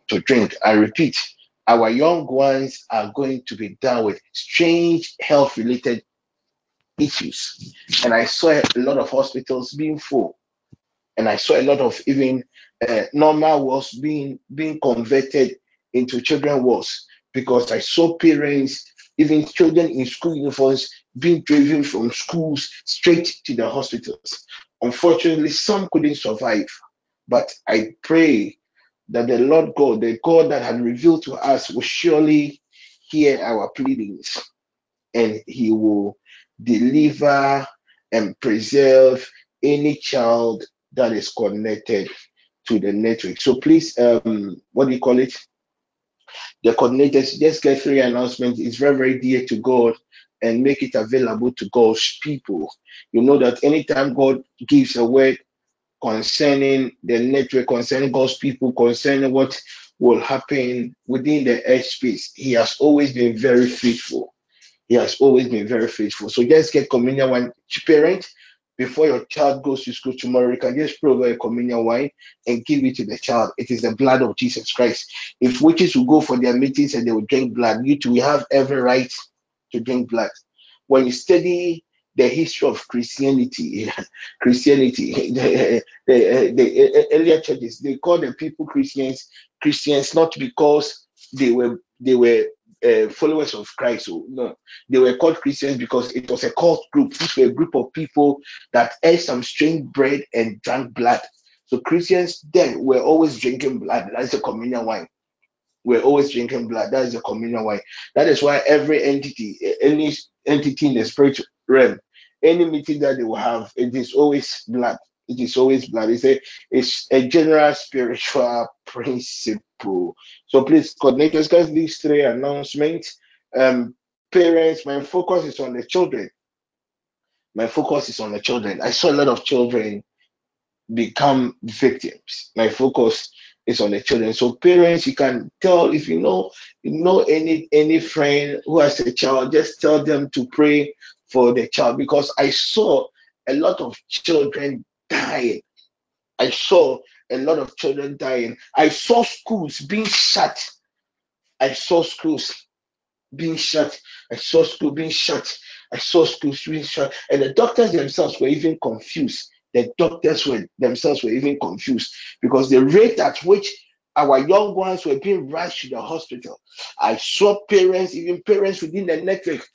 [0.10, 0.56] to drink.
[0.64, 1.18] I repeat,
[1.68, 6.04] our young ones are going to be down with strange health related
[6.98, 7.76] issues.
[8.04, 10.38] And I saw a lot of hospitals being full,
[11.18, 12.44] and I saw a lot of even
[12.88, 15.58] uh, normal wards being being converted
[15.94, 22.12] into children wards because I saw parents, even children in school uniforms, being driven from
[22.12, 24.46] schools straight to the hospitals.
[24.82, 26.68] Unfortunately, some couldn't survive,
[27.28, 28.58] but I pray
[29.10, 32.62] that the Lord God, the God that had revealed to us, will surely
[33.10, 34.38] hear our pleadings
[35.14, 36.18] and He will
[36.62, 37.68] deliver
[38.12, 39.30] and preserve
[39.64, 40.64] any child
[40.94, 42.10] that is connected
[42.68, 43.40] to the network.
[43.42, 45.34] So please, um, what do you call it?
[46.64, 48.60] The coordinators just get three announcements.
[48.60, 49.96] It's very, very dear to God
[50.42, 52.72] and make it available to God's people.
[53.12, 55.38] You know that anytime God gives a word
[56.02, 59.60] concerning the network, concerning God's people, concerning what
[60.00, 64.34] will happen within the earth space, He has always been very faithful.
[64.88, 66.30] He has always been very faithful.
[66.30, 67.52] So just get communion wine.
[67.86, 68.28] Parent,
[68.78, 72.10] before your child goes to school tomorrow, you can just pray over a communion wine
[72.46, 73.52] and give it to the child.
[73.58, 75.12] It is the blood of Jesus Christ.
[75.42, 78.20] If witches will go for their meetings and they will drink blood, you too, we
[78.20, 79.12] have every right
[79.72, 80.30] to drink blood.
[80.88, 81.84] When you study
[82.18, 83.90] the history of Christianity,
[84.42, 89.30] Christianity, the, the, the earlier churches, they called the people Christians,
[89.62, 92.46] Christians not because they were they were
[92.86, 94.06] uh, followers of Christ.
[94.06, 94.56] So, no,
[94.90, 97.14] they were called Christians because it was a cult group.
[97.14, 98.40] These were a group of people
[98.74, 101.22] that ate some strange bread and drank blood.
[101.66, 104.10] So Christians then were always drinking blood.
[104.16, 105.08] That's the communion wine.
[105.84, 106.92] We're always drinking blood.
[106.92, 107.82] That is the communion wine.
[108.16, 110.16] That is why every entity, any
[110.46, 112.00] entity in the spiritual realm,
[112.44, 114.98] any meeting that they will have, it is always blood.
[115.28, 116.10] It is always blood.
[116.10, 116.40] It's a
[116.72, 120.16] it's a general spiritual principle.
[120.48, 123.18] So please coordinate us guys these three announcements.
[123.58, 123.96] Um
[124.32, 126.30] parents, my focus is on the children.
[127.56, 128.82] My focus is on the children.
[128.82, 130.04] I saw a lot of children
[130.94, 132.52] become victims.
[132.56, 133.30] My focus
[133.66, 134.34] is on the children.
[134.34, 136.52] So parents, you can tell if you know
[136.84, 140.94] you know any any friend who has a child, just tell them to pray
[141.30, 143.08] for the child because I saw
[143.48, 145.62] a lot of children dying.
[146.40, 147.00] I saw
[147.30, 148.58] a lot of children dying.
[148.76, 150.64] I saw schools being shut.
[151.60, 152.68] I saw schools
[153.36, 154.00] being shut.
[154.32, 155.58] I saw school being shut.
[155.92, 157.14] I saw schools being shut.
[157.32, 159.50] And the doctors themselves were even confused.
[159.74, 163.70] The doctors were themselves were even confused because the rate at which
[164.16, 166.60] our young ones were being rushed to the hospital.
[167.00, 169.68] I saw parents, even parents within the network,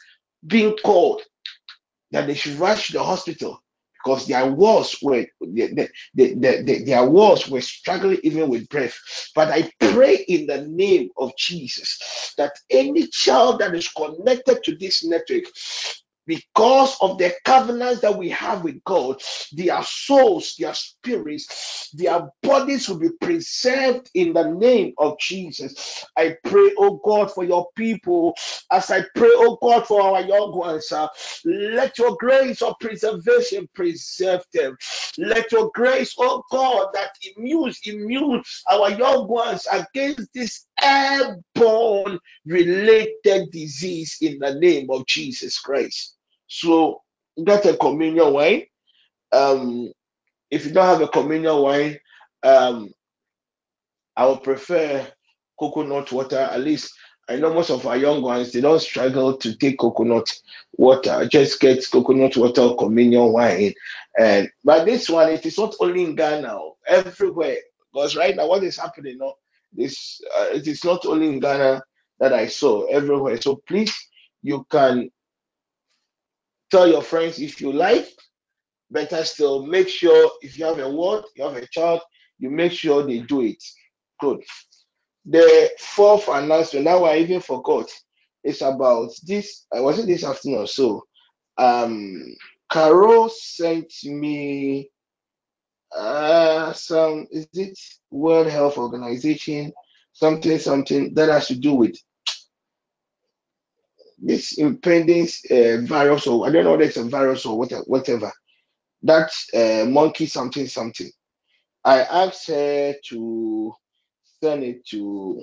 [0.47, 1.23] being called
[2.13, 3.63] that they should rush to the hospital
[4.05, 8.99] because their walls were the, the, the, the, their walls were struggling even with breath.
[9.35, 14.77] But I pray in the name of Jesus that any child that is connected to
[14.77, 15.45] this network
[16.27, 19.21] because of the covenants that we have with God,
[19.53, 26.05] their souls, their spirits, their bodies will be preserved in the name of Jesus.
[26.17, 28.35] I pray, oh God, for your people
[28.71, 30.91] as I pray, oh God, for our young ones.
[30.93, 31.09] Uh,
[31.45, 34.77] let your grace of preservation preserve them.
[35.19, 43.51] Let your grace, oh God, that immune, immune our young ones against this airborne related
[43.51, 46.17] disease in the name of Jesus Christ.
[46.47, 47.03] So
[47.45, 48.67] get a communion wine.
[49.33, 49.93] Um,
[50.51, 51.99] if you don't have a communion wine,
[52.43, 52.93] um,
[54.17, 55.07] I would prefer
[55.59, 56.39] coconut water.
[56.39, 56.93] At least
[57.29, 60.31] I know most of our young ones they don't struggle to take coconut
[60.73, 61.27] water.
[61.27, 63.73] Just get coconut water or communion wine.
[64.19, 67.59] And but this one, it is not only in Ghana, everywhere.
[67.93, 69.19] Because right now, what is happening?
[69.19, 69.35] No,
[69.73, 71.83] this uh, it is not only in Ghana
[72.21, 73.41] that I saw everywhere.
[73.41, 73.95] So please,
[74.43, 75.11] you can
[76.71, 78.09] tell your friends if you like.
[78.91, 82.01] Better still, make sure if you have a word, you have a child,
[82.39, 83.63] you make sure they do it.
[84.21, 84.43] Good.
[85.25, 87.91] The fourth announcement, now I even forgot,
[88.45, 89.67] it's about this.
[89.73, 91.07] I wasn't this afternoon, or so
[91.57, 92.35] um,
[92.71, 94.91] Carol sent me
[95.97, 97.79] uh some is it
[98.11, 99.73] World Health Organization
[100.13, 101.97] something something that has to do with
[104.19, 108.33] this impending uh, virus or I don't know whether it's a virus or whatever whatever
[109.03, 111.11] that uh, monkey something something.
[111.85, 113.75] I asked her to
[114.41, 115.43] send it to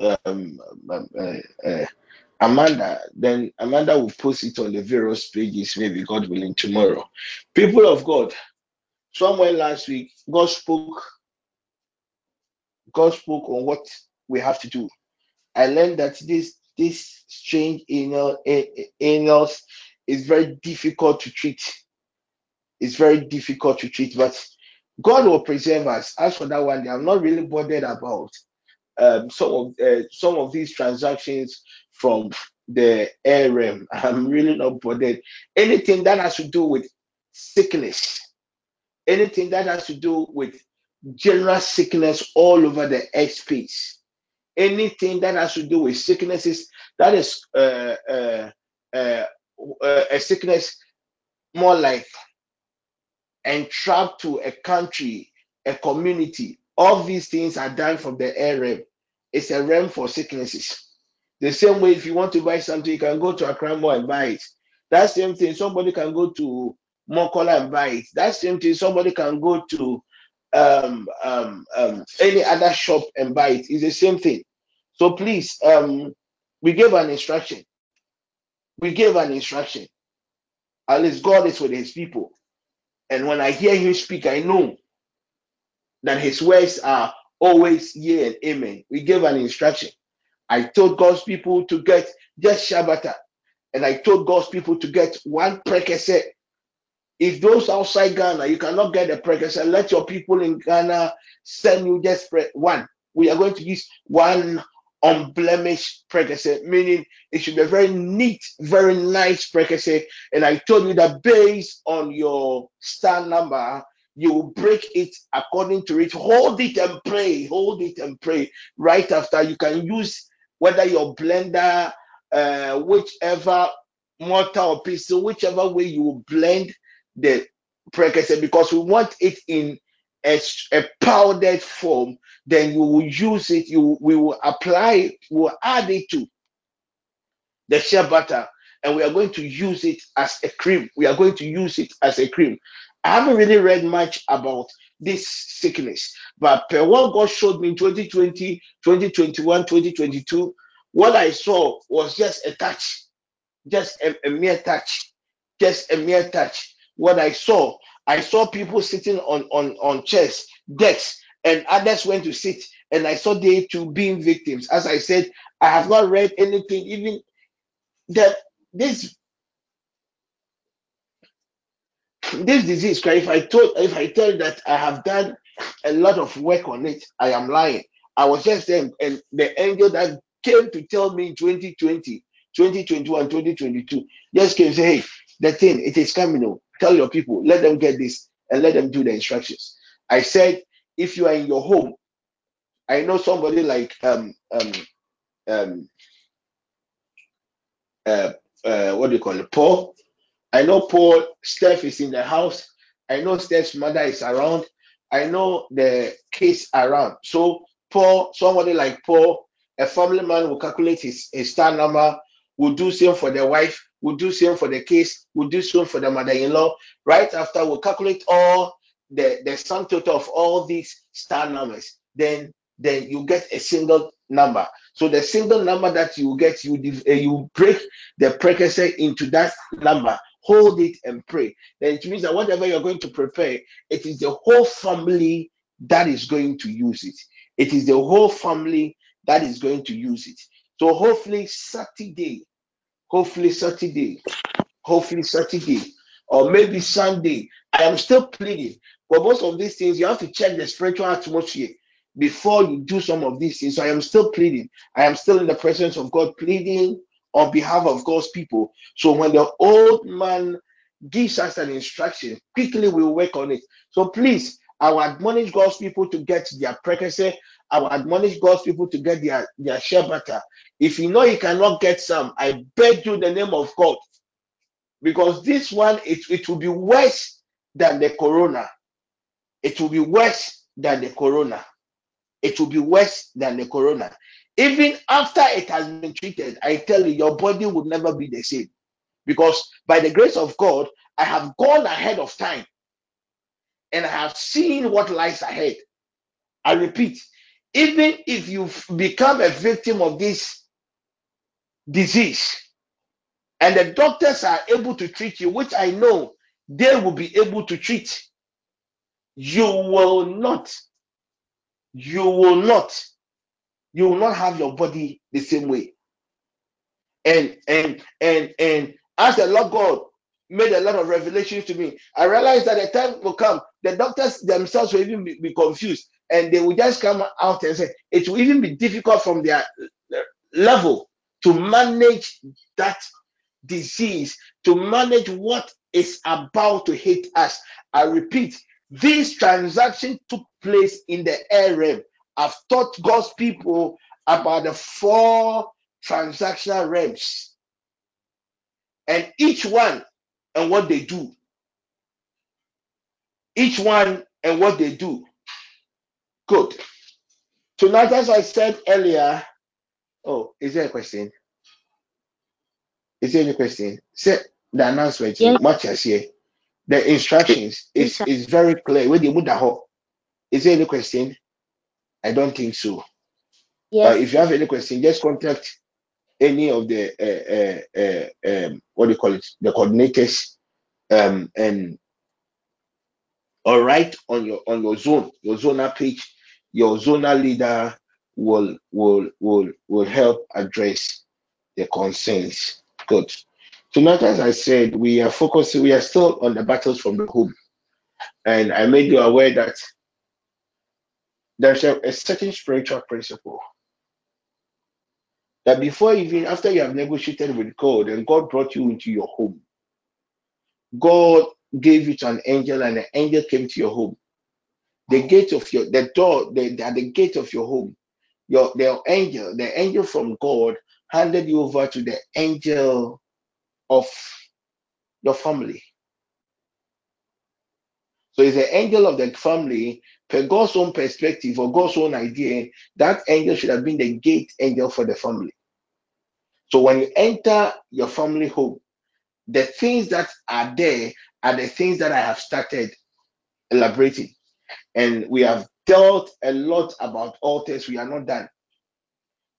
[0.00, 1.86] um, um, uh, uh,
[2.40, 7.08] Amanda, then Amanda will post it on the various pages, maybe God willing, tomorrow.
[7.54, 8.34] People of God,
[9.16, 11.02] somewhere last week, God spoke,
[12.92, 13.86] God spoke on what
[14.28, 14.88] we have to do.
[15.54, 18.36] I learned that this this strange anal
[19.00, 19.58] anals
[20.06, 21.62] is very difficult to treat.
[22.80, 24.46] It's very difficult to treat, but
[25.00, 26.12] God will preserve us.
[26.18, 28.30] As for that one, I'm not really bothered about
[28.98, 31.62] um, some of uh, some of these transactions
[31.92, 32.30] from
[32.68, 33.86] the realm.
[33.92, 35.22] I'm really not bothered.
[35.56, 36.86] Anything that has to do with
[37.32, 38.20] sickness,
[39.06, 40.56] anything that has to do with
[41.14, 43.94] general sickness all over the airspace,
[44.56, 48.50] anything that has to do with sicknesses, that is uh, uh,
[48.94, 49.24] uh,
[49.82, 50.76] uh, a sickness
[51.54, 52.06] more like
[53.44, 55.32] entrapped to a country,
[55.64, 56.58] a community.
[56.76, 58.82] All these things are done from the air realm.
[59.32, 60.82] It's a realm for sicknesses.
[61.40, 63.92] The same way, if you want to buy something, you can go to Accra Mall
[63.92, 64.42] and buy it.
[64.90, 66.76] That same thing, somebody can go to
[67.10, 68.06] Makola and buy it.
[68.14, 70.02] That same thing, somebody can go to
[70.52, 73.66] um, um, um, any other shop and buy it.
[73.68, 74.42] It's the same thing.
[74.92, 76.12] So please, um,
[76.62, 77.62] we gave an instruction.
[78.78, 79.86] We gave an instruction.
[80.88, 82.30] At least God is with His people.
[83.10, 84.76] And when I hear Him speak, I know
[86.02, 88.84] that His words are always yea and amen.
[88.90, 89.90] We gave an instruction.
[90.48, 93.14] I told God's people to get just shea butter,
[93.74, 96.22] and I told God's people to get one prekese.
[97.18, 101.14] If those outside Ghana, you cannot get a prekese, let your people in Ghana
[101.44, 102.86] send you just one.
[103.14, 104.62] We are going to use one
[105.02, 110.04] unblemished prekese, meaning it should be a very neat, very nice prekese.
[110.32, 113.82] And I told you that based on your star number,
[114.14, 116.12] you will break it according to it.
[116.12, 117.46] Hold it and pray.
[117.46, 118.50] Hold it and pray.
[118.76, 120.26] Right after, you can use
[120.58, 121.92] whether your blender,
[122.32, 123.68] uh, whichever
[124.18, 126.74] mortar or pistol, whichever way you blend
[127.16, 127.46] the
[127.92, 129.78] prekese, because we want it in
[130.24, 130.40] a,
[130.72, 132.18] a powdered form.
[132.46, 133.68] Then you will use it.
[133.68, 135.16] You we will apply it.
[135.30, 136.26] We will add it to
[137.68, 138.46] the shea butter,
[138.84, 140.88] and we are going to use it as a cream.
[140.96, 142.58] We are going to use it as a cream.
[143.04, 144.66] I haven't really read much about
[145.00, 150.54] this sickness, but per what God showed me in 2020, 2021, 2022,
[150.92, 153.04] what I saw was just a touch,
[153.68, 155.12] just a, a mere touch,
[155.60, 156.75] just a mere touch.
[156.96, 157.76] What I saw,
[158.06, 163.06] I saw people sitting on on on chairs, decks, and others went to sit, and
[163.06, 164.68] I saw they too being victims.
[164.70, 165.30] As I said,
[165.60, 167.20] I have not read anything, even
[168.10, 168.36] that
[168.72, 169.16] this
[172.32, 173.00] this disease.
[173.04, 175.36] If I told if I tell that I have done
[175.84, 177.84] a lot of work on it, I am lying.
[178.16, 182.24] I was just there, and the angel that came to tell me in 2020,
[182.56, 185.04] 2021, 2022 just came and say, Hey,
[185.40, 186.44] the thing, it is coming.
[186.44, 189.76] Oh, tell your people, let them get this and let them do the instructions.
[190.08, 190.62] I said,
[190.96, 191.94] if you are in your home,
[192.88, 194.72] I know somebody like um um
[195.48, 195.88] um
[198.06, 198.32] uh,
[198.64, 199.94] uh what do you call it, Paul.
[200.52, 202.66] I know Paul, Steph is in the house.
[203.10, 204.64] I know Steph's mother is around.
[205.12, 207.16] I know the case around.
[207.24, 209.46] So Paul, somebody like Paul,
[209.78, 212.16] a family man will calculate his, his star number,
[212.56, 215.86] will do same for the wife, will do same for the case, will do same
[215.86, 216.74] for the mother-in-law.
[217.04, 218.76] Right after we'll calculate all
[219.10, 221.98] the, the sum total of all these star numbers.
[222.14, 224.66] Then then you get a single number.
[224.92, 227.80] So the single number that you get, you div- uh, you break
[228.18, 231.54] the prekese into that number hold it and pray.
[231.80, 233.58] Then it means that whatever you're going to prepare,
[233.90, 235.50] it is the whole family
[235.88, 237.18] that is going to use it.
[237.56, 240.40] It is the whole family that is going to use it.
[240.78, 242.44] So hopefully Saturday,
[243.08, 244.22] hopefully Saturday,
[244.82, 245.94] hopefully Saturday,
[246.28, 247.48] or maybe Sunday.
[247.72, 248.76] I am still pleading.
[249.08, 251.68] But most of these things, you have to check the spiritual atmosphere
[252.18, 253.76] before you do some of these things.
[253.76, 254.68] So I am still pleading.
[254.96, 257.00] I am still in the presence of God, pleading
[257.34, 258.72] on behalf of God's people.
[258.96, 260.58] So when the old man
[261.10, 263.60] gives us an instruction, quickly we'll work on it.
[263.90, 267.34] So please, I will admonish God's people to get their prekese.
[267.70, 270.40] I will admonish God's people to get their, their shea butter.
[270.78, 273.96] If you know you cannot get some, I beg you in the name of God.
[275.02, 277.40] Because this one it, it will be worse
[277.74, 278.68] than the corona.
[279.62, 281.64] It will be worse than the corona.
[282.42, 284.14] It will be worse than the corona.
[284.56, 288.42] Even after it has been treated i tell you your body will never be the
[288.42, 288.70] same.
[289.26, 290.88] Because by the grace of god
[291.18, 292.64] i have gone ahead of time.
[293.92, 295.76] And i have seen what lies ahead.
[296.64, 297.22] I repeat
[297.76, 300.64] even if you become a victim of this
[301.90, 302.56] disease
[303.60, 306.34] and the doctors are able to treat you which i know
[306.68, 308.24] they will be able to treat
[309.36, 310.74] you will not
[311.94, 313.04] you will not
[313.94, 315.94] you will not have your body the same way.
[317.24, 320.00] And and and and as the lord god
[320.50, 323.96] made a lot of revelations to me i realized that the time will come the
[323.96, 327.90] doctors themselves will even be, be confused and they will just come out and say
[328.12, 329.64] it will even be difficult from their
[330.14, 330.18] uh,
[330.54, 331.10] level
[331.44, 332.40] to manage
[332.76, 332.98] that
[333.66, 337.60] disease, to manage what is about to hit us.
[337.92, 338.60] I repeat,
[338.90, 342.02] this transaction took place in the air realm.
[342.36, 345.70] I've taught God's people about the four
[346.06, 347.54] transactional realms
[349.08, 350.04] and each one
[350.54, 351.32] and what they do.
[353.56, 355.26] Each one and what they do.
[356.46, 356.76] Good.
[357.78, 359.42] Tonight, as I said earlier,
[360.24, 361.30] oh, is there a question?
[363.20, 363.98] Is there any question?
[364.14, 364.38] Say
[364.72, 365.38] the announcement.
[365.60, 366.24] Much as here.
[366.88, 369.08] The instructions is is very clear.
[369.08, 369.78] Where the.
[370.52, 371.36] Is there any question?
[372.22, 373.04] I don't think so.
[373.90, 374.16] Yes.
[374.20, 375.78] if you have any question, just contact
[376.40, 380.56] any of the uh, uh, uh, um, what do you call it, the coordinators,
[381.10, 381.98] um, and
[383.64, 386.35] or write on your on your zone, your zonal page.
[386.72, 387.96] Your zonal leader
[388.36, 391.24] will will will will help address
[391.76, 392.82] the concerns.
[393.06, 393.32] Good.
[393.92, 395.82] Tonight, as I said, we are focusing.
[395.82, 397.54] We are still on the battles from the home,
[398.44, 399.74] and I made you aware that
[401.58, 403.60] there's a, a certain spiritual principle
[405.64, 409.26] that before even after you have negotiated with God and God brought you into your
[409.26, 409.60] home,
[410.98, 411.46] God
[411.80, 414.16] gave you to an angel and the angel came to your home.
[415.08, 417.96] The gate of your the door, the, at the gate of your home,
[418.48, 420.76] your the angel, the angel from God
[421.10, 423.20] handed you over to the angel
[423.90, 424.06] of
[425.22, 425.82] your family.
[428.32, 432.68] So it's the angel of the family, per God's own perspective or God's own idea,
[432.96, 435.52] that angel should have been the gate angel for the family.
[436.68, 438.78] So when you enter your family home,
[439.48, 442.92] the things that are there are the things that I have started
[443.72, 444.35] elaborating.
[444.94, 447.88] And we have dealt a lot about altars.
[447.88, 448.48] We are not done.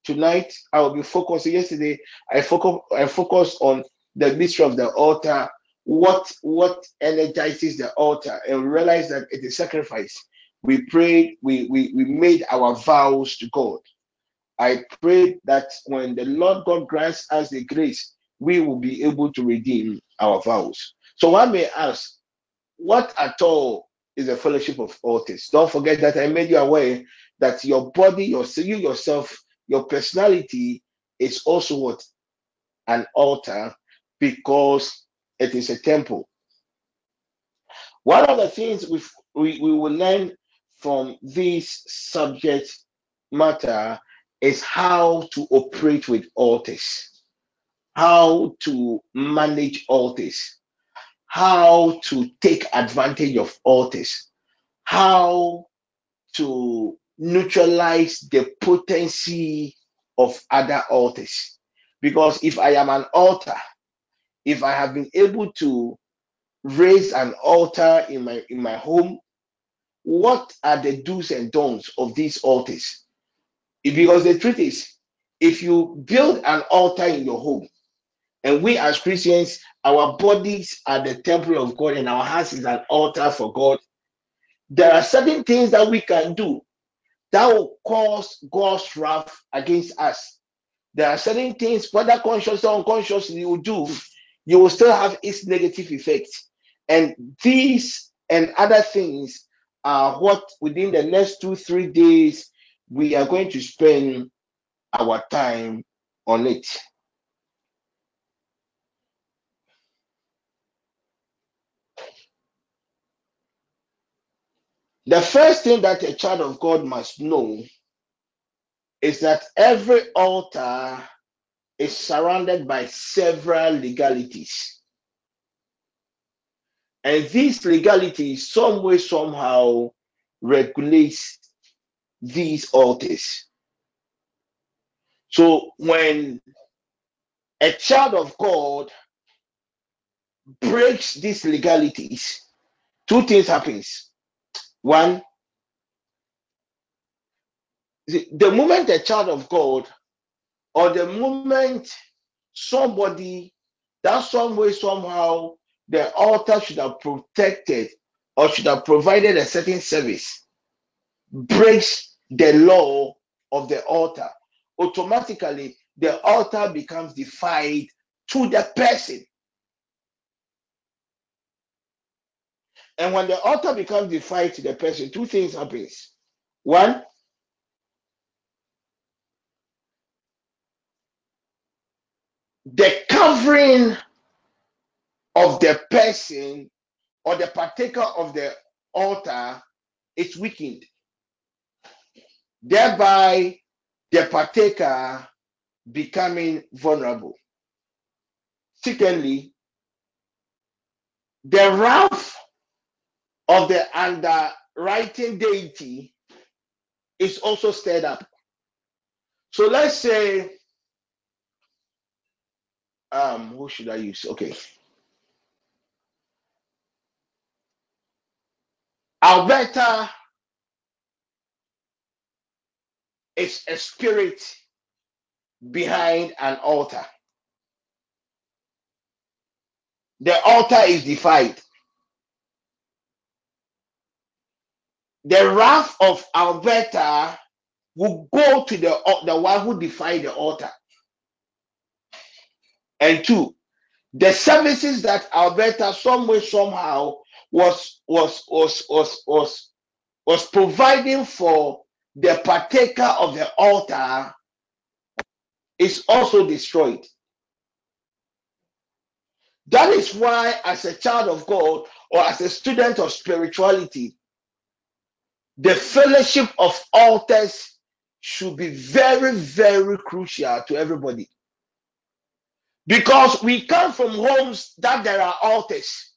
[0.03, 1.45] Tonight, I will be focused.
[1.45, 1.99] Yesterday,
[2.31, 3.83] I focus I focused on
[4.15, 5.49] the mystery of the altar,
[5.83, 10.15] what what energizes the altar, and realize that it is sacrifice.
[10.63, 13.79] We prayed, we, we we made our vows to God.
[14.59, 19.31] I pray that when the Lord God grants us the grace, we will be able
[19.33, 20.95] to redeem our vows.
[21.15, 22.13] So one may ask,
[22.77, 23.86] what at all
[24.17, 25.47] is a fellowship of altars.
[25.51, 27.03] Don't forget that I made you aware
[27.39, 29.37] that your body, your you yourself,
[29.67, 30.83] your personality
[31.19, 32.03] is also what
[32.87, 33.73] an altar
[34.19, 35.05] because
[35.39, 36.27] it is a temple.
[38.03, 39.01] One of the things we
[39.35, 40.31] we, we will learn
[40.77, 42.75] from this subject
[43.31, 43.99] matter
[44.41, 47.21] is how to operate with altars,
[47.95, 50.56] how to manage altars,
[51.37, 54.31] how to take advantage of altars,
[54.85, 55.67] how
[56.35, 59.75] to neutralize the potency
[60.17, 61.59] of other altars.
[62.01, 63.53] Because if I am an altar,
[64.45, 65.95] if I have been able to
[66.63, 69.19] raise an altar in my in my home,
[70.01, 73.03] what are the do's and don'ts of these altars?
[73.83, 74.91] Because the truth is,
[75.39, 77.67] if you build an altar in your home,
[78.43, 82.65] and we as Christians, our bodies are the temple of God, and our house is
[82.65, 83.79] an altar for God,
[84.69, 86.59] there are certain things that we can do
[87.31, 90.39] that will cause God's wrath against us.
[90.93, 93.87] There are certain things, whether consciously or unconsciously, you do,
[94.45, 96.29] you will still have its negative effect.
[96.89, 99.45] And these and other things
[99.83, 102.49] are what within the next two, three days
[102.89, 104.31] we are going to spend
[104.97, 105.83] our time
[106.25, 106.65] on it.
[115.07, 117.63] The first thing that a child of God must know
[119.01, 121.01] is that every altar
[121.79, 124.81] is surrounded by several legalities.
[127.05, 129.91] And these legalities, some way, somehow,
[130.41, 131.39] regulates
[132.21, 133.45] these altars.
[135.29, 136.41] So when
[137.61, 138.91] a child of God
[140.59, 142.41] breaks these legalities,
[143.07, 144.11] two things happens.
[144.87, 145.21] One,
[148.07, 149.85] the moment a child of God
[150.73, 151.93] or the moment
[152.53, 153.53] somebody
[154.03, 155.55] that some way somehow
[155.89, 157.89] the altar should have protected
[158.37, 160.45] or should have provided a certain service
[161.33, 163.13] breaks the law
[163.51, 164.29] of the altar.
[164.79, 167.87] Automatically the altar becomes defied
[168.29, 169.25] to the person
[172.97, 176.11] and when the altar becomes defied to the person two things happens
[176.63, 177.03] one
[182.65, 183.95] the covering
[185.35, 186.69] of the person
[187.25, 188.53] or the partaker of the
[188.93, 189.61] altar
[190.15, 190.83] is weakened
[192.63, 193.57] thereby
[194.11, 195.27] the partaker
[195.91, 197.35] becoming vulnerable.
[198.75, 199.53] Secondly,
[201.45, 202.36] the wrath
[203.49, 206.13] of the underwriting deity
[207.19, 208.25] is also stirred up.
[209.53, 210.51] So let's say,
[213.11, 214.25] um, who should I use?
[214.29, 214.55] Okay,
[219.23, 220.09] Alberta
[223.35, 224.41] is a spirit
[225.71, 227.05] behind an altar.
[230.21, 231.59] The altar is defied.
[235.27, 237.37] The wrath of Alberta
[237.95, 240.69] will go to the, uh, the one who defied the altar.
[243.01, 243.53] And two,
[244.13, 247.15] the services that Alberta some way somehow
[247.51, 249.69] was was was was was
[250.25, 251.83] was providing for
[252.15, 254.33] the partaker of the altar
[255.77, 257.05] is also destroyed.
[259.67, 264.17] That is why, as a child of God or as a student of spirituality,
[265.57, 267.77] the fellowship of altars
[268.21, 271.29] should be very, very crucial to everybody.
[272.87, 276.11] Because we come from homes that there are altars.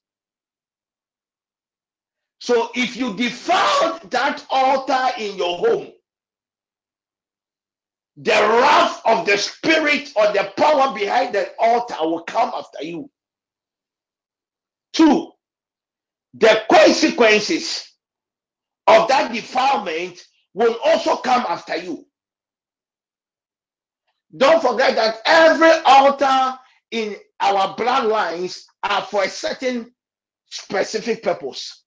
[2.41, 5.89] So if you defile that altar in your home,
[8.17, 13.11] the wrath of the spirit or the power behind the altar will come after you.
[14.93, 15.33] Two,
[16.35, 17.90] the consequences
[18.91, 20.19] of that defilement
[20.55, 22.07] will also come after you.
[24.37, 26.59] Don't forget that every altar
[26.91, 29.93] in our bloodlines are for a certain
[30.51, 31.85] specific purpose.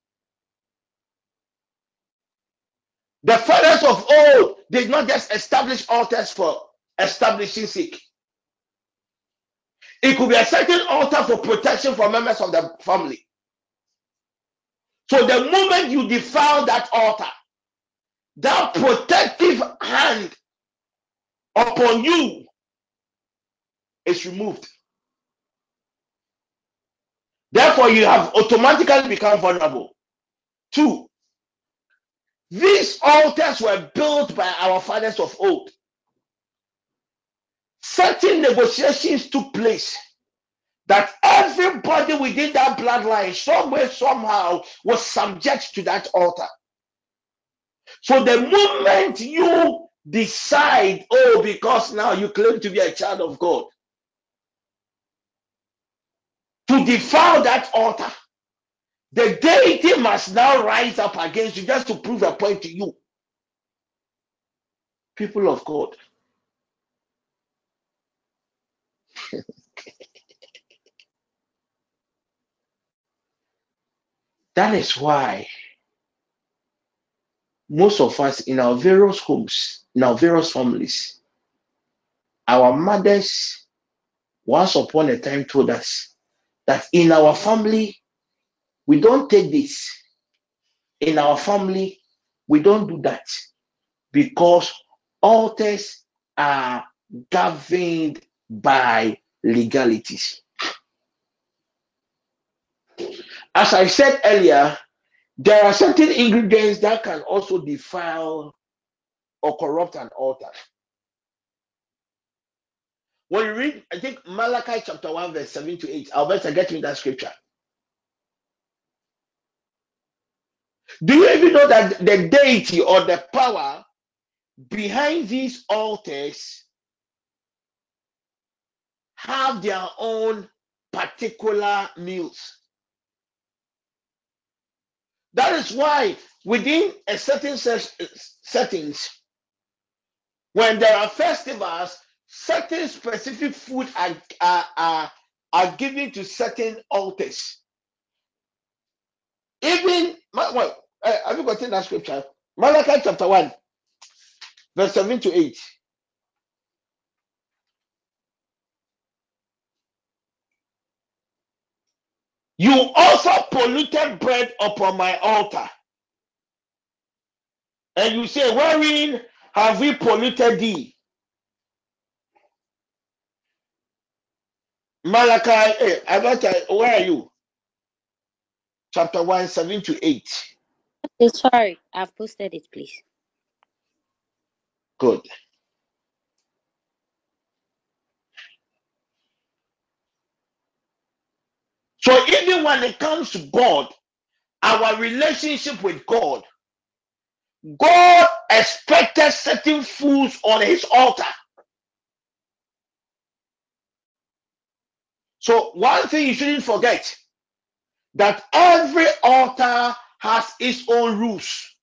[3.24, 6.60] The fathers of old did not just establish altars for
[6.98, 8.00] establishing sake.
[10.02, 13.23] It could be a certain altar for protection for members of the family.
[15.10, 17.30] So the moment you defile that altar,
[18.38, 20.34] that protective hand
[21.56, 22.46] upon you
[24.06, 24.68] is removed.
[27.52, 29.94] Therefore, you have automatically become vulnerable.
[30.72, 31.08] Two,
[32.50, 35.70] these altars were built by our fathers of old.
[37.82, 39.96] Certain negotiations took place
[40.88, 46.48] that everybody within that bloodline, somewhere, somehow, was subject to that altar.
[48.02, 53.38] So the moment you decide, oh, because now you claim to be a child of
[53.38, 53.66] God,
[56.68, 58.12] to defile that altar,
[59.12, 62.94] the deity must now rise up against you just to prove a point to you.
[65.16, 65.96] People of God.
[74.54, 75.48] That is why
[77.68, 81.20] most of us in our various homes, in our various families,
[82.46, 83.66] our mothers
[84.46, 86.14] once upon a time told us
[86.66, 87.96] that in our family,
[88.86, 89.90] we don't take this.
[91.00, 92.00] In our family,
[92.46, 93.26] we don't do that
[94.12, 94.72] because
[95.20, 96.04] altars
[96.36, 96.84] are
[97.30, 100.42] governed by legalities.
[103.54, 104.78] As I said earlier,
[105.38, 108.54] there are certain ingredients that can also defile
[109.42, 110.50] or corrupt an altar.
[113.28, 116.72] When you read, I think Malachi chapter 1, verse 7 to 8, I'll better get
[116.72, 117.32] me that scripture.
[121.04, 123.84] Do you even know that the deity or the power
[124.70, 126.64] behind these altars
[129.16, 130.48] have their own
[130.92, 132.58] particular meals?
[135.34, 137.94] That is why within a certain set-
[138.42, 139.10] settings,
[140.54, 145.12] when there are festivals, certain specific food are, are, are,
[145.52, 147.58] are given to certain altars.
[149.62, 152.24] Even, well, uh, have you gotten that scripture?
[152.56, 153.52] Malachi chapter 1,
[154.76, 155.58] verse 7 to 8.
[162.64, 165.68] You also polluted bread upon my altar.
[167.96, 169.20] And you say, Wherein
[169.52, 170.96] have we polluted thee?
[175.04, 177.30] Malachi, eh, Malachi, where are you?
[178.94, 180.44] Chapter 1, 7 to 8.
[181.20, 182.94] Okay, sorry, I've posted it, please.
[184.98, 185.20] Good.
[192.04, 193.88] So even when it comes to God,
[194.62, 196.44] our relationship with God,
[197.80, 201.24] God expected certain foods on his altar.
[205.40, 207.16] So one thing you shouldn't forget
[208.16, 211.76] that every altar has its own rules.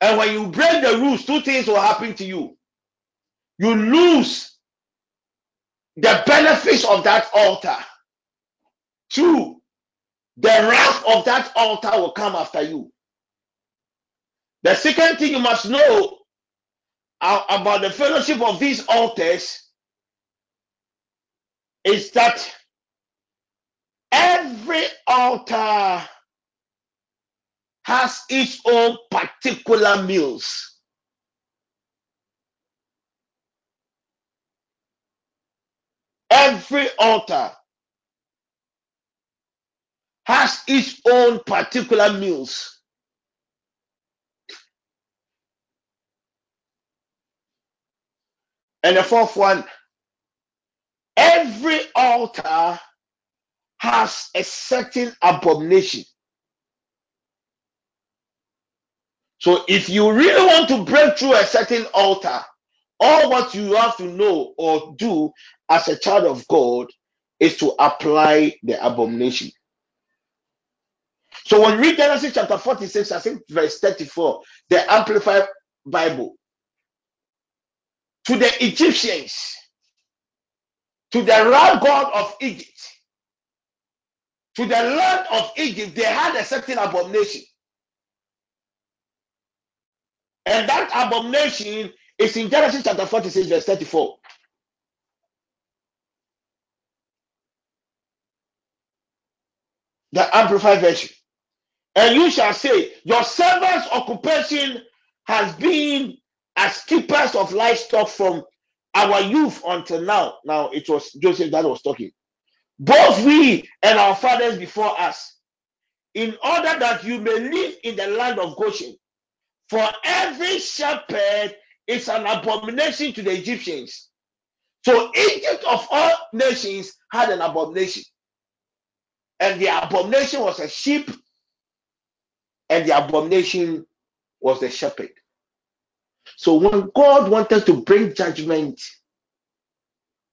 [0.00, 2.56] And when you break the rules, two things will happen to you.
[3.58, 4.56] You lose
[5.96, 7.76] the benefits of that altar.
[9.14, 9.62] Two,
[10.38, 12.90] the wrath of that altar will come after you.
[14.64, 16.18] The second thing you must know
[17.20, 19.70] about the fellowship of these altars
[21.84, 22.52] is that
[24.10, 26.02] every altar
[27.84, 30.80] has its own particular meals.
[36.30, 37.52] Every altar
[40.26, 42.80] has its own particular meals.
[48.82, 49.64] And the fourth one,
[51.16, 52.78] every altar
[53.78, 56.04] has a certain abomination.
[59.38, 62.40] So if you really want to break through a certain altar,
[63.00, 65.30] all what you have to know or do
[65.68, 66.86] as a child of God
[67.40, 69.50] is to apply the abomination.
[71.46, 75.44] So when you read Genesis chapter 46, I think verse 34, the Amplified
[75.86, 76.36] Bible,
[78.26, 79.54] to the Egyptians,
[81.12, 82.70] to the Ra God of Egypt,
[84.56, 87.42] to the land of Egypt, they had a certain abomination.
[90.46, 94.16] And that abomination is in Genesis chapter 46, verse 34.
[100.12, 101.10] The Amplified Version.
[101.96, 104.82] And you shall say, Your servant's occupation
[105.26, 106.16] has been
[106.56, 108.42] as keepers of livestock from
[108.94, 110.36] our youth until now.
[110.44, 112.10] Now it was Joseph that was talking.
[112.78, 115.36] Both we and our fathers before us,
[116.14, 118.96] in order that you may live in the land of Goshen.
[119.68, 124.10] For every shepherd is an abomination to the Egyptians.
[124.84, 128.02] So Egypt of all nations had an abomination.
[129.40, 131.10] And the abomination was a sheep,
[132.74, 133.86] and the abomination
[134.40, 135.10] was the shepherd.
[136.36, 138.80] So when God wanted to bring judgment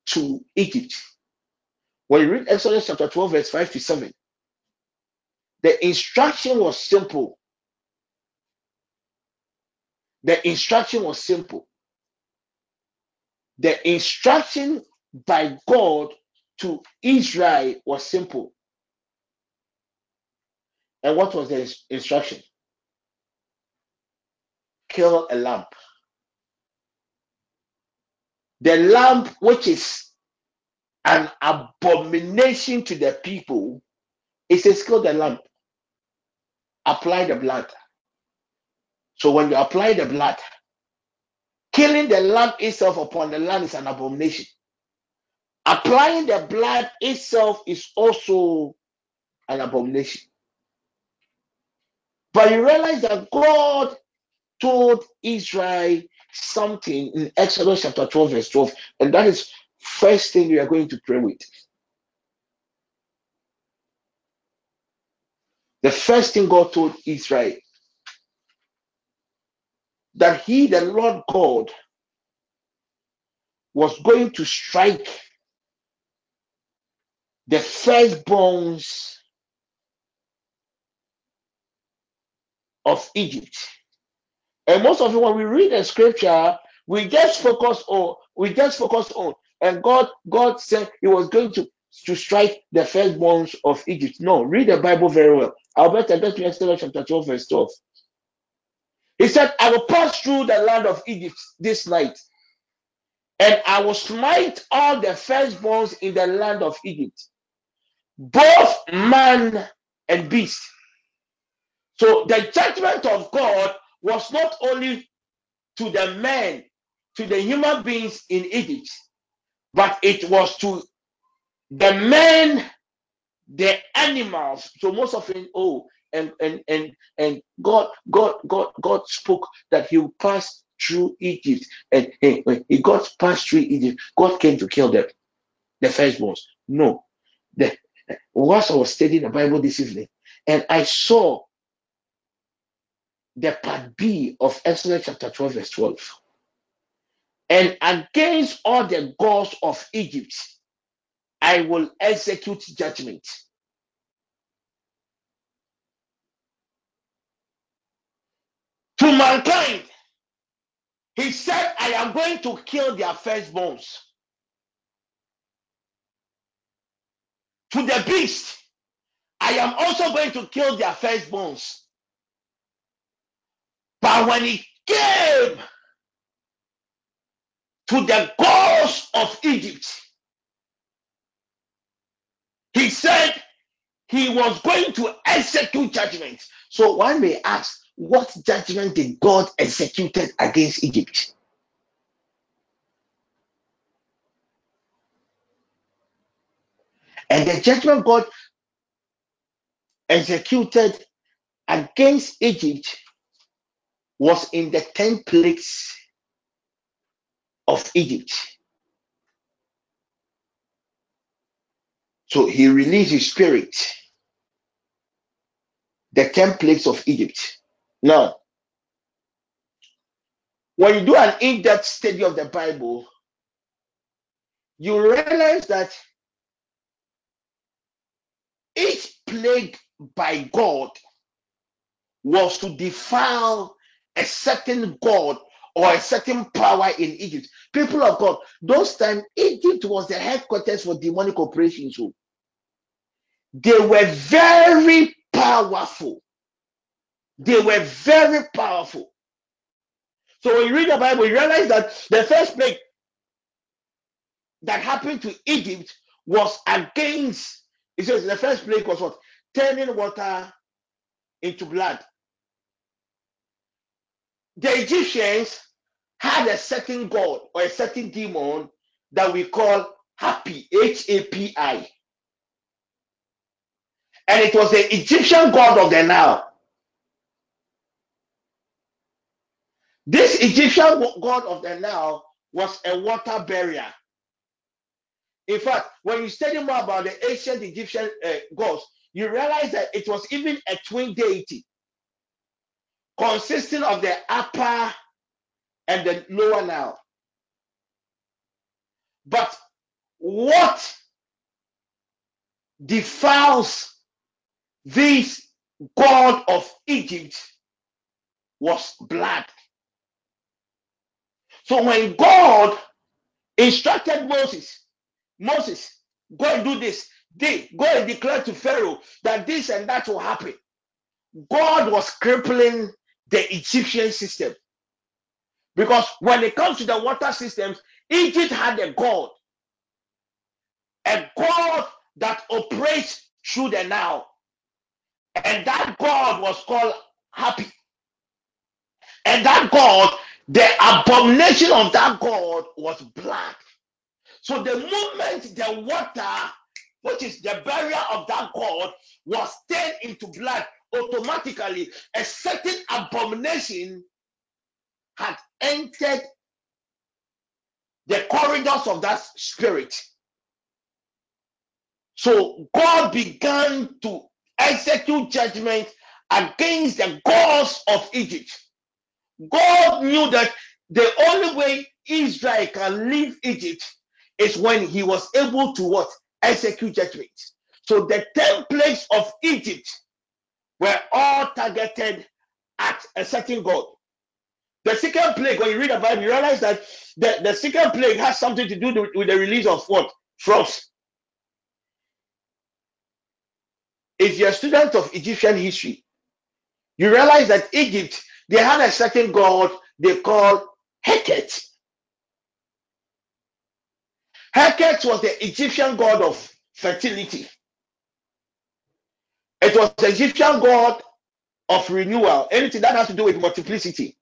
[0.07, 0.95] to Egypt,
[2.07, 4.11] when you read Exodus chapter 12, verse 5 to 7,
[5.63, 7.37] the instruction was simple.
[10.23, 11.67] The instruction was simple.
[13.59, 14.83] The instruction
[15.27, 16.13] by God
[16.59, 18.53] to Israel was simple.
[21.03, 22.39] And what was the ins- instruction?
[24.89, 25.65] Kill a lamb.
[28.61, 30.05] The lamb, which is
[31.05, 33.81] an abomination to the people,
[34.49, 35.39] it says kill the lamb,
[36.85, 37.67] apply the blood.
[39.17, 40.37] So when you apply the blood,
[41.73, 44.45] killing the lamb itself upon the land is an abomination.
[45.65, 48.75] Applying the blood itself is also
[49.49, 50.21] an abomination.
[52.33, 53.95] But you realize that God
[54.61, 56.03] told Israel
[56.33, 60.89] something in Exodus chapter 12, verse 12, and that is first thing we are going
[60.89, 61.39] to pray with.
[65.83, 67.53] The first thing God told Israel
[70.15, 71.71] that He, the Lord God,
[73.73, 75.07] was going to strike
[77.47, 79.17] the firstborns
[82.91, 83.57] of Egypt.
[84.67, 88.79] And most of you, when we read the scripture, we just focus on we just
[88.79, 91.67] focus on and God God said He was going to
[92.05, 94.17] to strike the firstborns of Egypt.
[94.19, 95.53] No, read the Bible very well.
[95.77, 97.69] Albert, I to Exodus chapter 12, verse 12.
[99.19, 102.17] He said, I will pass through the land of Egypt this night,
[103.39, 107.23] and I will smite all the firstborns in the land of Egypt,
[108.17, 109.67] both man
[110.09, 110.61] and beast.
[112.01, 115.07] So the judgment of God was not only
[115.77, 116.63] to the men,
[117.17, 118.89] to the human beings in Egypt,
[119.75, 120.81] but it was to
[121.69, 122.65] the men,
[123.53, 124.71] the animals.
[124.79, 129.99] So most often, oh, and and and and God, God, God, God spoke that He
[129.99, 132.11] will pass through Egypt, and
[132.45, 135.05] when He got passed through Egypt, God came to kill them,
[135.81, 136.39] the firstborns.
[136.67, 137.05] No,
[137.55, 137.77] the
[138.33, 140.07] whilst I was studying the Bible this evening,
[140.47, 141.43] and I saw
[143.35, 145.99] the part B of Exodus chapter 12, verse 12.
[147.49, 150.33] And against all the gods of Egypt,
[151.41, 153.27] I will execute judgment.
[158.99, 159.83] To mankind,
[161.15, 163.97] he said, I am going to kill their firstborns.
[167.73, 168.57] To the beast,
[169.41, 171.80] I am also going to kill their firstborns.
[174.01, 175.57] But when it came
[177.89, 180.01] to the gods of Egypt,
[182.73, 183.33] he said
[184.09, 186.43] he was going to execute judgment.
[186.69, 191.33] So one may ask, what judgment did God executed against Egypt?
[197.29, 198.25] And the judgment God
[200.09, 201.03] executed
[201.67, 202.97] against Egypt
[204.21, 205.97] was in the 10 plagues
[207.67, 208.31] of Egypt.
[212.27, 213.75] So he released his spirit,
[216.13, 217.57] the 10 plagues of Egypt.
[218.03, 218.35] Now,
[220.75, 223.07] when you do an in depth study of the Bible,
[224.77, 225.97] you realize that
[228.75, 229.79] each plague
[230.15, 230.91] by God
[232.23, 233.75] was to defile
[234.15, 235.37] a certain God
[235.75, 237.47] or a certain power in Egypt.
[237.73, 241.95] People of God, those times Egypt was the headquarters for demonic operations.
[241.97, 242.13] So
[243.53, 246.21] they were very powerful.
[247.39, 249.11] They were very powerful.
[250.43, 252.77] So when you read the Bible, you realize that the first plague
[254.63, 255.93] that happened to Egypt
[256.27, 257.63] was against.
[257.97, 259.17] It says the first plague was what?
[259.55, 260.51] Turning water
[261.41, 261.99] into blood.
[264.57, 265.59] The Egyptians
[266.19, 268.69] had a certain god or a certain demon
[269.13, 271.87] that we call Hapi, H A P I.
[274.27, 276.47] And it was the Egyptian god of the Nile.
[280.05, 282.23] This Egyptian god of the Nile
[282.53, 283.93] was a water barrier.
[285.47, 288.83] In fact, when you study more about the ancient Egyptian uh, gods,
[289.13, 291.65] you realize that it was even a twin deity
[293.21, 294.93] consisting of the upper
[295.87, 296.99] and the lower Nile.
[299.25, 299.55] But
[300.19, 300.95] what
[302.85, 303.93] defiles
[304.85, 305.47] this
[305.97, 307.37] god of Egypt
[308.59, 309.45] was blood.
[311.65, 312.77] So when God
[313.57, 314.85] instructed Moses,
[315.39, 315.99] Moses,
[316.37, 320.19] go and do this, they go and declare to Pharaoh that this and that will
[320.19, 320.53] happen.
[321.51, 322.91] God was crippling
[323.31, 324.53] the Egyptian system
[325.75, 327.81] because when it comes to the water systems,
[328.11, 329.31] Egypt had a God,
[331.07, 331.87] a God
[332.17, 334.27] that operates through the Nile,
[335.43, 336.95] and that God was called
[337.37, 337.71] Hapi.
[339.25, 340.13] And that God,
[340.49, 343.57] the abomination of that God was black.
[344.41, 346.51] So the moment the water,
[347.03, 348.93] which is the barrier of that God,
[349.25, 354.03] was turned into blood, automatically a certain abomination
[355.17, 356.21] had entered
[358.07, 359.95] the corridors of that spirit.
[362.15, 364.21] So God began to
[364.59, 365.87] execute judgment
[366.31, 368.51] against the gods of Egypt.
[369.51, 370.51] God knew that
[370.89, 373.83] the only way Israel can leave Egypt
[374.37, 376.09] is when he was able to what?
[376.43, 377.29] Execute judgment.
[377.87, 379.89] So the 10 plagues of Egypt
[380.81, 382.27] were all targeted
[382.79, 383.85] at a certain God.
[384.85, 386.81] The second plague, when you read about it, you realize that
[387.17, 390.11] the, the second plague has something to do with the release of what?
[390.39, 390.89] Frogs.
[394.19, 396.03] If you're a student of Egyptian history,
[396.97, 400.63] you realize that Egypt, they had a certain God they called
[401.07, 401.63] Heket.
[404.55, 407.47] Heket was the Egyptian god of fertility.
[409.61, 411.01] It was the Egyptian god
[411.69, 414.17] of renewal, anything that has to do with multiplicity.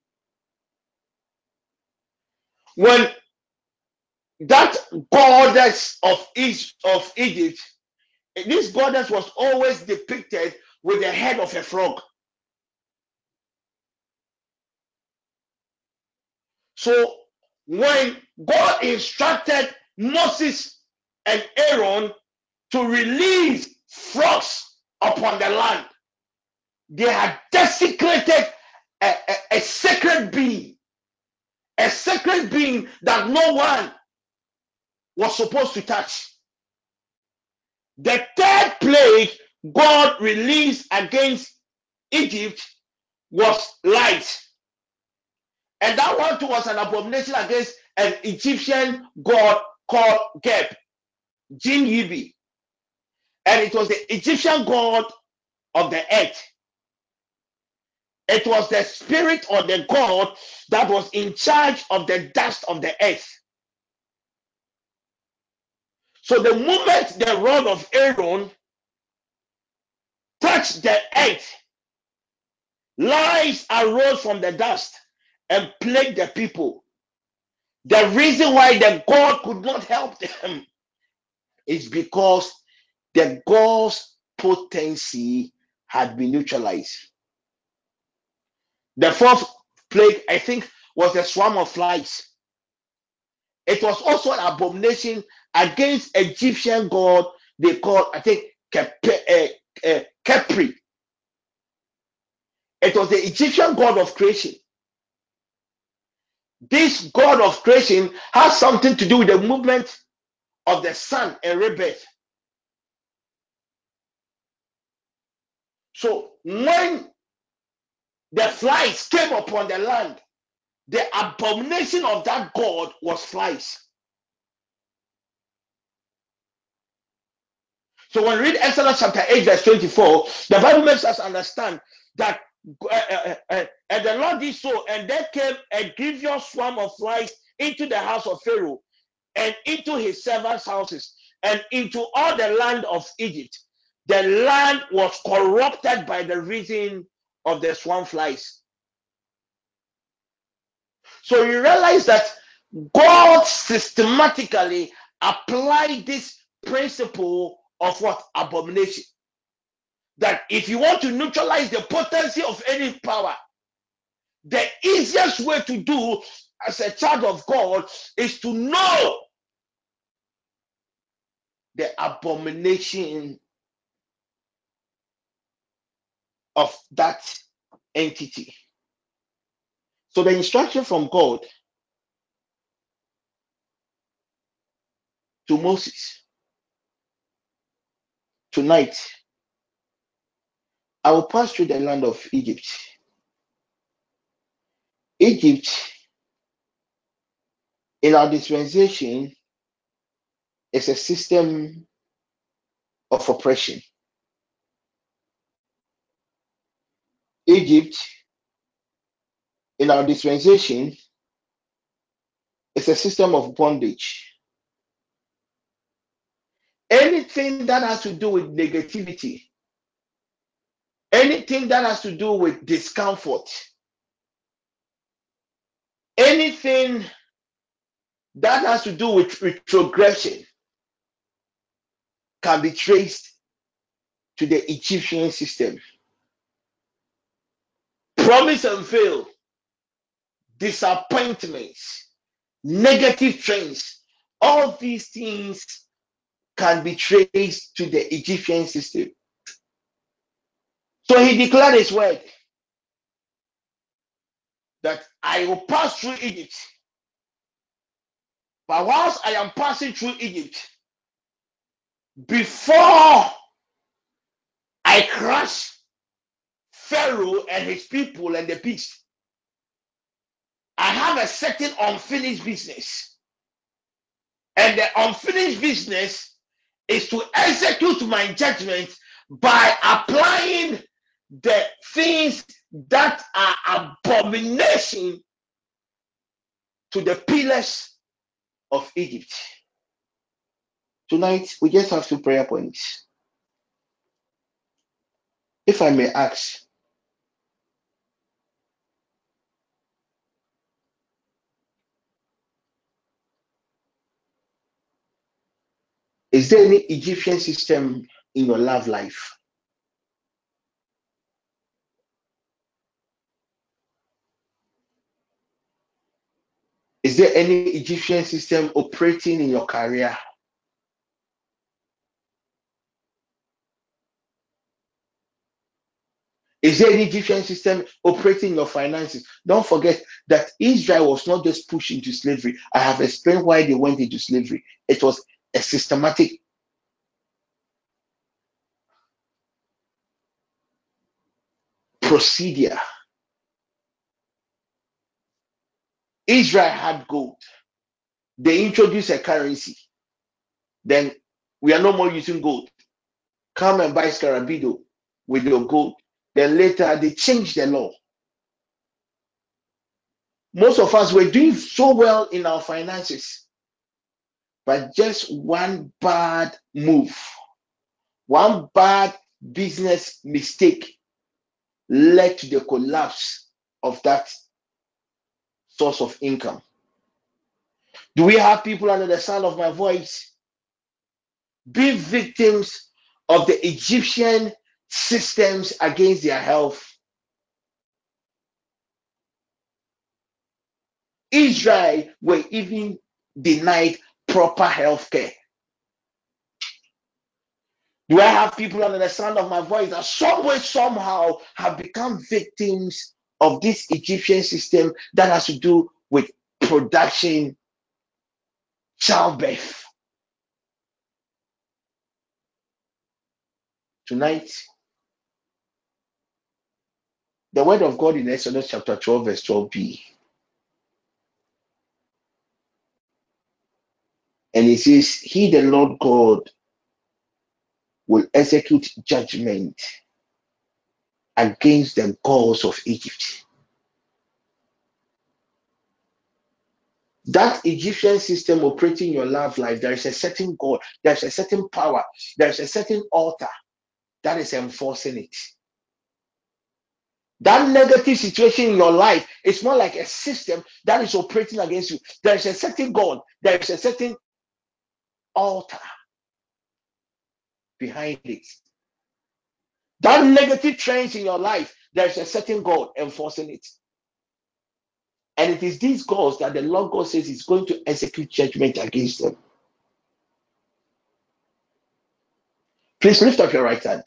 [2.75, 3.09] When
[4.41, 4.77] that
[5.13, 7.59] goddess of Egypt, of Egypt,
[8.35, 12.01] this goddess was always depicted with the head of a frog.
[16.77, 17.15] So
[17.67, 20.79] when God instructed Moses
[21.25, 22.11] and Aaron
[22.71, 24.68] to release frogs
[25.01, 25.85] upon the land,
[26.89, 28.47] they had desecrated
[29.01, 30.77] a, a, a sacred being,
[31.80, 33.91] a sacred being that no one
[35.17, 36.30] was supposed to touch.
[37.99, 39.30] The third plague
[39.73, 41.53] God released against
[42.11, 42.61] Egypt
[43.31, 44.39] was light.
[45.81, 50.67] And that one too was an abomination against an Egyptian god called Geb,
[51.57, 52.34] Jin Yibi.
[53.45, 55.05] And it was the Egyptian god
[55.75, 56.43] of the earth.
[58.27, 60.35] It was the spirit or the god
[60.69, 63.27] that was in charge of the dust of the earth.
[66.23, 68.51] So the moment the rod of Aaron
[70.41, 71.55] touched the earth,
[72.97, 74.95] lies arose from the dust
[75.49, 76.85] and plagued the people.
[77.85, 80.65] The reason why the God could not help them
[81.67, 82.51] is because
[83.15, 85.53] the God's potency
[85.88, 86.98] had been neutralized.
[88.98, 89.45] The fourth
[89.91, 92.23] plague, I think, was a swarm of flies.
[93.68, 95.23] It was also an abomination
[95.56, 97.26] against Egyptian god
[97.60, 99.48] they called, I think, Kep- uh,
[99.88, 100.73] uh, Khepri.
[102.81, 104.53] It was the Egyptian god of creation.
[106.69, 109.98] This god of creation has something to do with the movement
[110.68, 112.06] of the sun and rebirth.
[115.99, 117.11] So when
[118.31, 120.17] the flies came upon the land,
[120.88, 123.77] the abomination of that god was flies.
[128.09, 131.81] So when we read Exodus chapter 8, verse 24, the Bible makes us understand
[132.17, 132.41] that
[132.91, 136.95] uh, uh, uh, and the Lord did so, and there came a grievous swarm of
[136.97, 138.80] flies into the house of Pharaoh
[139.35, 143.57] and into his servants' houses and into all the land of Egypt.
[144.10, 147.06] The land was corrupted by the reason
[147.45, 148.60] of the swarm flies.
[151.22, 152.26] So you realize that
[152.95, 154.91] God systematically
[155.22, 159.03] applied this principle of what abomination.
[160.18, 163.36] That if you want to neutralize the potency of any power,
[164.45, 166.22] the easiest way to do
[166.68, 167.86] as a child of God
[168.18, 169.19] is to know
[171.76, 173.40] the abomination
[176.60, 177.22] of that
[177.95, 178.53] entity.
[180.11, 181.41] So the instruction from God
[185.49, 186.23] to Moses
[188.52, 188.95] tonight,
[191.03, 192.68] I will pass through the land of Egypt.
[195.19, 195.69] Egypt,
[198.02, 199.34] in our dispensation,
[200.73, 201.88] is a system
[203.11, 203.81] of oppression.
[207.49, 207.97] Egypt,
[209.80, 210.95] in our dispensation,
[212.76, 214.26] is a system of bondage.
[216.89, 219.43] Anything that has to do with negativity,
[221.11, 223.49] anything that has to do with discomfort,
[226.17, 227.03] anything
[228.35, 230.45] that has to do with retrogression
[232.41, 233.34] can be traced
[234.38, 235.80] to the Egyptian system.
[238.30, 239.27] Promise and fail,
[240.60, 242.10] disappointments,
[242.64, 244.01] negative trends,
[244.39, 245.65] all these things
[246.56, 249.10] can be traced to the Egyptian system.
[251.06, 252.22] So he declared his word
[254.84, 256.53] that I will pass through Egypt.
[258.68, 260.69] But whilst I am passing through Egypt,
[262.27, 263.26] before
[264.85, 265.78] I crush
[266.89, 268.99] Pharaoh and his people and the beast,
[270.77, 273.15] I have a certain unfinished business.
[274.57, 276.35] And the unfinished business
[276.87, 278.95] is to execute my judgment
[279.29, 280.79] by applying
[281.43, 282.45] the things
[282.89, 285.21] that are abomination
[286.91, 287.89] to the pillars
[288.71, 289.33] of Egypt.
[291.09, 293.05] Tonight, we just have two prayer points.
[295.67, 296.59] If I may ask,
[306.39, 309.37] is there any Egyptian system in your love life?
[317.03, 320.17] Is there any Egyptian system operating in your career?
[326.61, 329.27] Is there any Egyptian system operating in your finances?
[329.45, 332.57] Don't forget that Israel was not just pushed into slavery.
[332.73, 334.63] I have explained why they went into slavery.
[334.87, 335.21] It was
[335.55, 336.34] a systematic
[342.01, 342.80] procedure.
[346.27, 347.38] Israel had gold.
[348.38, 349.77] They introduced a currency.
[350.85, 351.11] Then
[351.61, 352.69] we are no more using gold.
[353.55, 354.80] Come and buy Scarabido
[355.27, 355.95] with your gold.
[356.35, 357.91] Then later they changed the law.
[360.53, 363.45] Most of us were doing so well in our finances,
[364.65, 367.18] but just one bad move,
[368.27, 369.15] one bad
[369.52, 370.98] business mistake
[371.90, 373.48] led to the collapse
[373.84, 374.30] of that
[375.69, 376.61] source of income.
[378.15, 380.34] Do we have people under the sound of my voice
[381.72, 382.90] be victims
[383.30, 384.53] of the Egyptian
[384.90, 386.86] systems against their health?
[391.31, 392.98] Israel were even
[393.40, 393.98] denied
[394.30, 395.31] proper health care.
[398.10, 401.77] Do I have people under the sound of my voice that some way, somehow have
[401.77, 407.56] become victims of this Egyptian system that has to do with production,
[408.97, 409.84] childbirth?
[414.07, 414.51] Tonight,
[417.53, 420.01] the word of God in Exodus chapter 12, verse 12b.
[424.60, 426.49] And it says, He, the Lord God,
[428.07, 429.81] will execute judgment
[431.38, 433.45] against the gods of Egypt.
[437.27, 441.69] That Egyptian system operating your love life, there is a certain God, there's a certain
[441.69, 442.03] power,
[442.38, 443.48] there's a certain altar
[444.23, 445.36] that is enforcing it.
[447.40, 451.91] That negative situation in your life is more like a system that is operating against
[451.91, 451.99] you.
[452.26, 454.18] There is a certain God, there is a certain
[455.35, 455.80] altar
[457.80, 458.45] behind it.
[460.01, 463.68] That negative trends in your life, there is a certain God enforcing it.
[465.38, 468.77] And it is these gods that the Lord God says is going to execute judgment
[468.77, 469.38] against them.
[473.01, 474.03] Please lift up your right hand.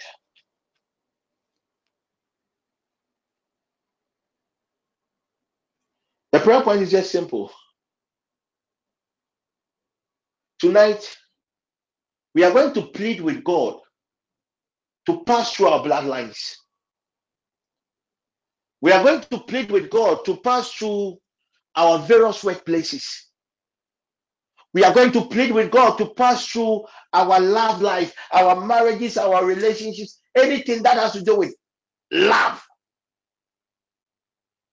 [6.32, 7.52] The prayer point is just simple.
[10.62, 11.18] Tonight,
[12.36, 13.80] we are going to plead with God
[15.06, 16.54] to pass through our bloodlines.
[18.80, 21.16] We are going to plead with God to pass through
[21.74, 23.22] our various workplaces.
[24.72, 29.18] We are going to plead with God to pass through our love life, our marriages,
[29.18, 31.56] our relationships, anything that has to do with
[32.12, 32.64] love.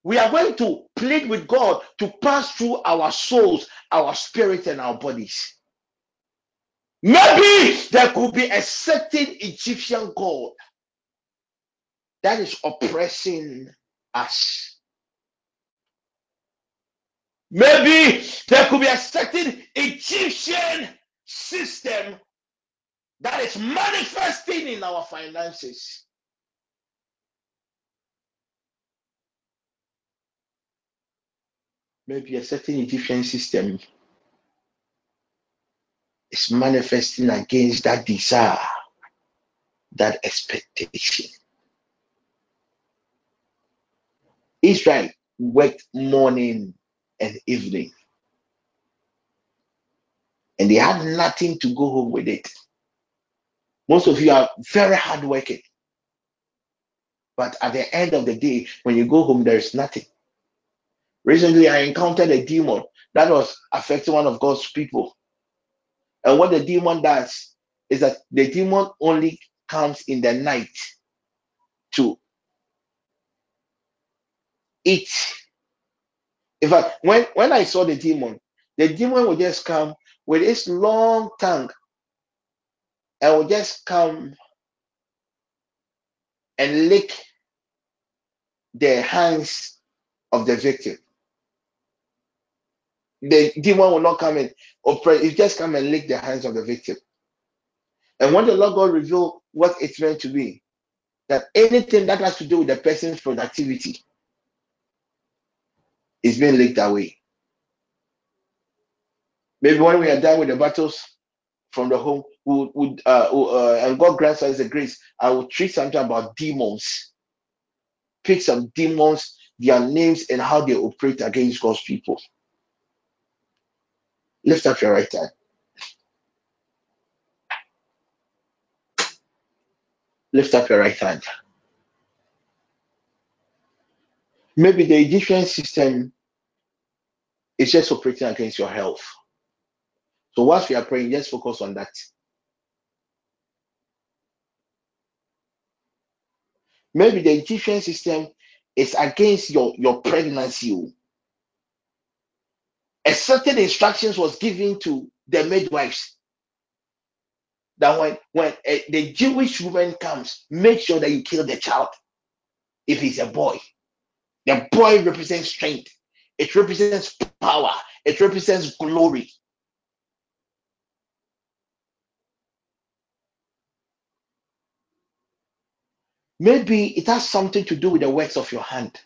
[0.04, 4.80] We are going to plead with God to pass through our souls, our spirit, and
[4.80, 5.56] our bodies.
[7.02, 10.52] Maybe there could be a certain Egyptian God
[12.24, 13.70] that is oppressing
[14.14, 14.78] us.
[17.52, 20.90] Maybe there could be a certain Egyptian
[21.26, 22.16] system
[23.22, 26.06] that is manifesting in our finances.
[32.08, 33.80] Maybe a certain Egyptian system
[36.32, 38.60] is manifesting against that desire,
[39.94, 41.28] that expectation.
[44.62, 46.74] Israel worked morning
[47.20, 47.92] and evening,
[50.60, 52.50] and they had nothing to go home with it.
[53.88, 55.62] Most of you are very hardworking,
[57.38, 60.06] but at the end of the day, when you go home, there is nothing.
[61.26, 62.84] Recently, I encountered a demon
[63.14, 65.16] that was affecting one of God's people.
[66.30, 67.56] And what the demon does
[67.90, 70.70] is that the demon only comes in the night
[71.96, 72.20] to
[74.86, 75.10] eat.
[76.62, 78.40] In fact, when, when I saw the demon,
[78.78, 79.96] the demon would just come
[80.28, 81.72] with its long tongue
[83.22, 84.36] and would just come
[86.60, 87.12] and lick
[88.76, 89.80] the hands
[90.32, 91.00] of the victim.
[93.22, 94.54] The demon will not come and
[94.86, 96.98] oppress, it just come and lick the hands of the victim.
[98.20, 100.64] And when the Lord God revealed what it's meant to be,
[101.30, 103.98] that anything that has to do with the person's productivity
[106.24, 107.18] is being licked away.
[109.62, 111.02] Maybe when we are done with the battles
[111.72, 115.48] from the home, we would, uh, uh, and God grants us the grace, I will
[115.48, 117.12] treat something about demons,
[118.24, 122.20] pick some demons, their names, and how they operate against God's people.
[124.50, 125.30] Lift up your right hand.
[130.34, 131.22] Lift up your right hand.
[134.58, 136.12] Maybe the Egyptian system
[137.60, 139.06] is just operating against your health.
[140.36, 141.92] So whilst we are praying, just focus on that.
[146.96, 148.30] Maybe the Egyptian system
[148.76, 150.96] is against your, your pregnancy.
[153.10, 156.16] A certain instructions was given to the midwives
[157.80, 161.88] that when when eh, the Jewish woman comes, make sure that you kill the child
[162.86, 163.58] if he's a boy.
[164.46, 165.92] The boy represents strength.
[166.38, 167.72] It represents power.
[168.06, 169.32] It represents glory.
[176.40, 179.02] Maybe it has something to do with the works of your hand.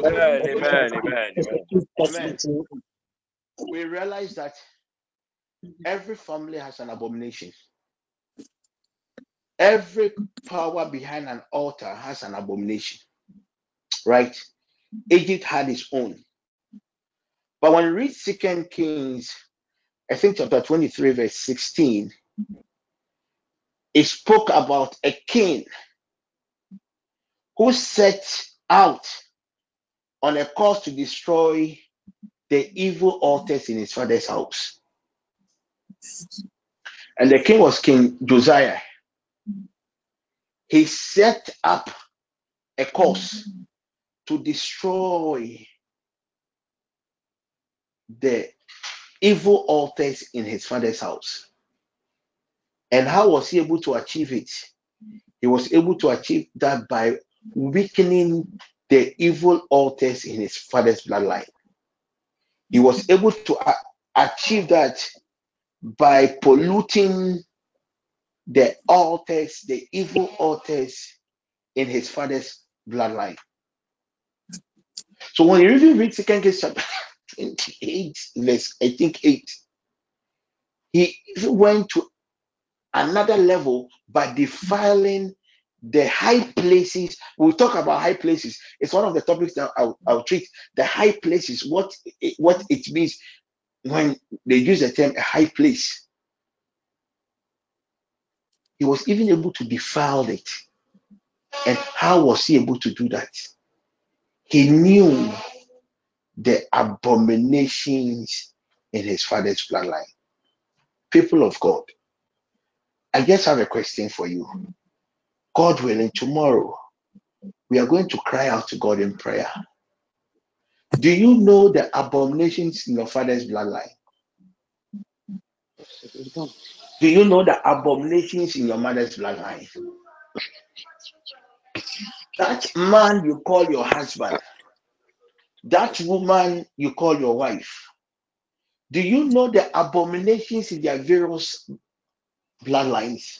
[0.05, 0.43] Amen.
[0.45, 0.91] Amen,
[1.99, 2.33] amen.
[3.71, 4.55] We realize that
[5.85, 7.51] every family has an abomination.
[9.59, 10.11] Every
[10.47, 12.99] power behind an altar has an abomination.
[14.05, 14.35] Right?
[15.11, 16.23] Egypt had its own.
[17.61, 19.35] But when you read Second Kings,
[20.11, 22.11] I think chapter 23, verse 16,
[23.93, 25.65] it spoke about a king
[27.57, 29.05] who set out
[30.21, 31.77] on a course to destroy
[32.49, 34.79] the evil altars in his father's house.
[37.17, 38.79] And the king was King Josiah.
[40.67, 41.89] He set up
[42.77, 43.49] a course
[44.27, 45.65] to destroy
[48.19, 48.49] the
[49.21, 51.47] evil altars in his father's house.
[52.91, 54.51] And how was he able to achieve it?
[55.39, 57.17] He was able to achieve that by
[57.55, 58.59] weakening
[58.91, 61.49] the evil altars in his father's bloodline.
[62.71, 63.75] He was able to a-
[64.15, 65.07] achieve that
[65.83, 67.41] by polluting
[68.47, 71.07] the altars, the evil altars
[71.75, 73.37] in his father's bloodline.
[75.33, 76.83] So when you read Second Kings chapter
[77.35, 79.51] 28, verse I think 8,
[80.93, 82.07] he went to
[82.93, 85.35] another level by defiling
[85.83, 87.17] the high places.
[87.37, 88.59] We'll talk about high places.
[88.79, 90.47] It's one of the topics that I'll, I'll treat.
[90.75, 93.17] The high places, what it, what it means
[93.83, 96.07] when they use the term a high place.
[98.77, 100.49] He was even able to defile it.
[101.67, 103.29] And how was he able to do that?
[104.45, 105.31] He knew
[106.37, 108.53] the abominations
[108.93, 110.03] in his father's bloodline.
[111.11, 111.83] People of God,
[113.13, 114.47] I just have a question for you.
[115.55, 116.77] God willing, tomorrow
[117.69, 119.49] we are going to cry out to God in prayer.
[120.99, 123.89] Do you know the abominations in your father's bloodline?
[126.99, 129.67] Do you know the abominations in your mother's bloodline?
[132.37, 134.37] That man you call your husband,
[135.63, 137.87] that woman you call your wife,
[138.91, 141.69] do you know the abominations in their various
[142.65, 143.37] bloodlines?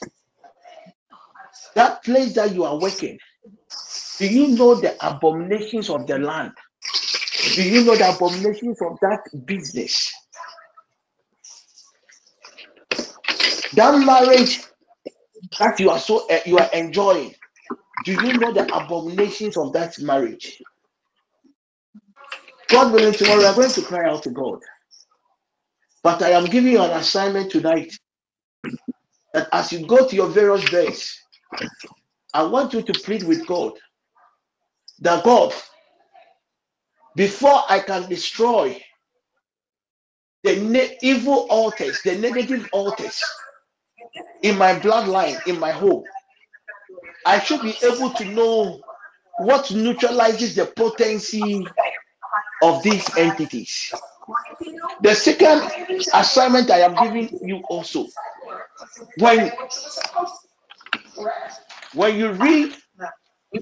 [1.74, 3.18] That place that you are working,
[4.18, 6.52] do you know the abominations of the land?
[7.54, 10.12] Do you know the abominations of that business?
[13.74, 14.62] That marriage
[15.58, 17.34] that you are so uh, you are enjoying,
[18.04, 20.62] do you know the abominations of that marriage?
[22.68, 24.60] God willing, tomorrow we are going to cry out to God.
[26.02, 27.92] But I am giving you an assignment tonight
[29.34, 31.21] that as you go to your various beds,
[32.34, 33.72] I want you to plead with God
[35.00, 35.52] that God,
[37.16, 38.82] before I can destroy
[40.44, 43.22] the evil altars, the negative altars
[44.42, 46.04] in my bloodline, in my home,
[47.26, 48.80] I should be able to know
[49.38, 51.66] what neutralizes the potency
[52.62, 53.92] of these entities.
[55.02, 55.70] The second
[56.14, 58.06] assignment I am giving you also,
[59.18, 59.52] when
[61.94, 62.74] when you read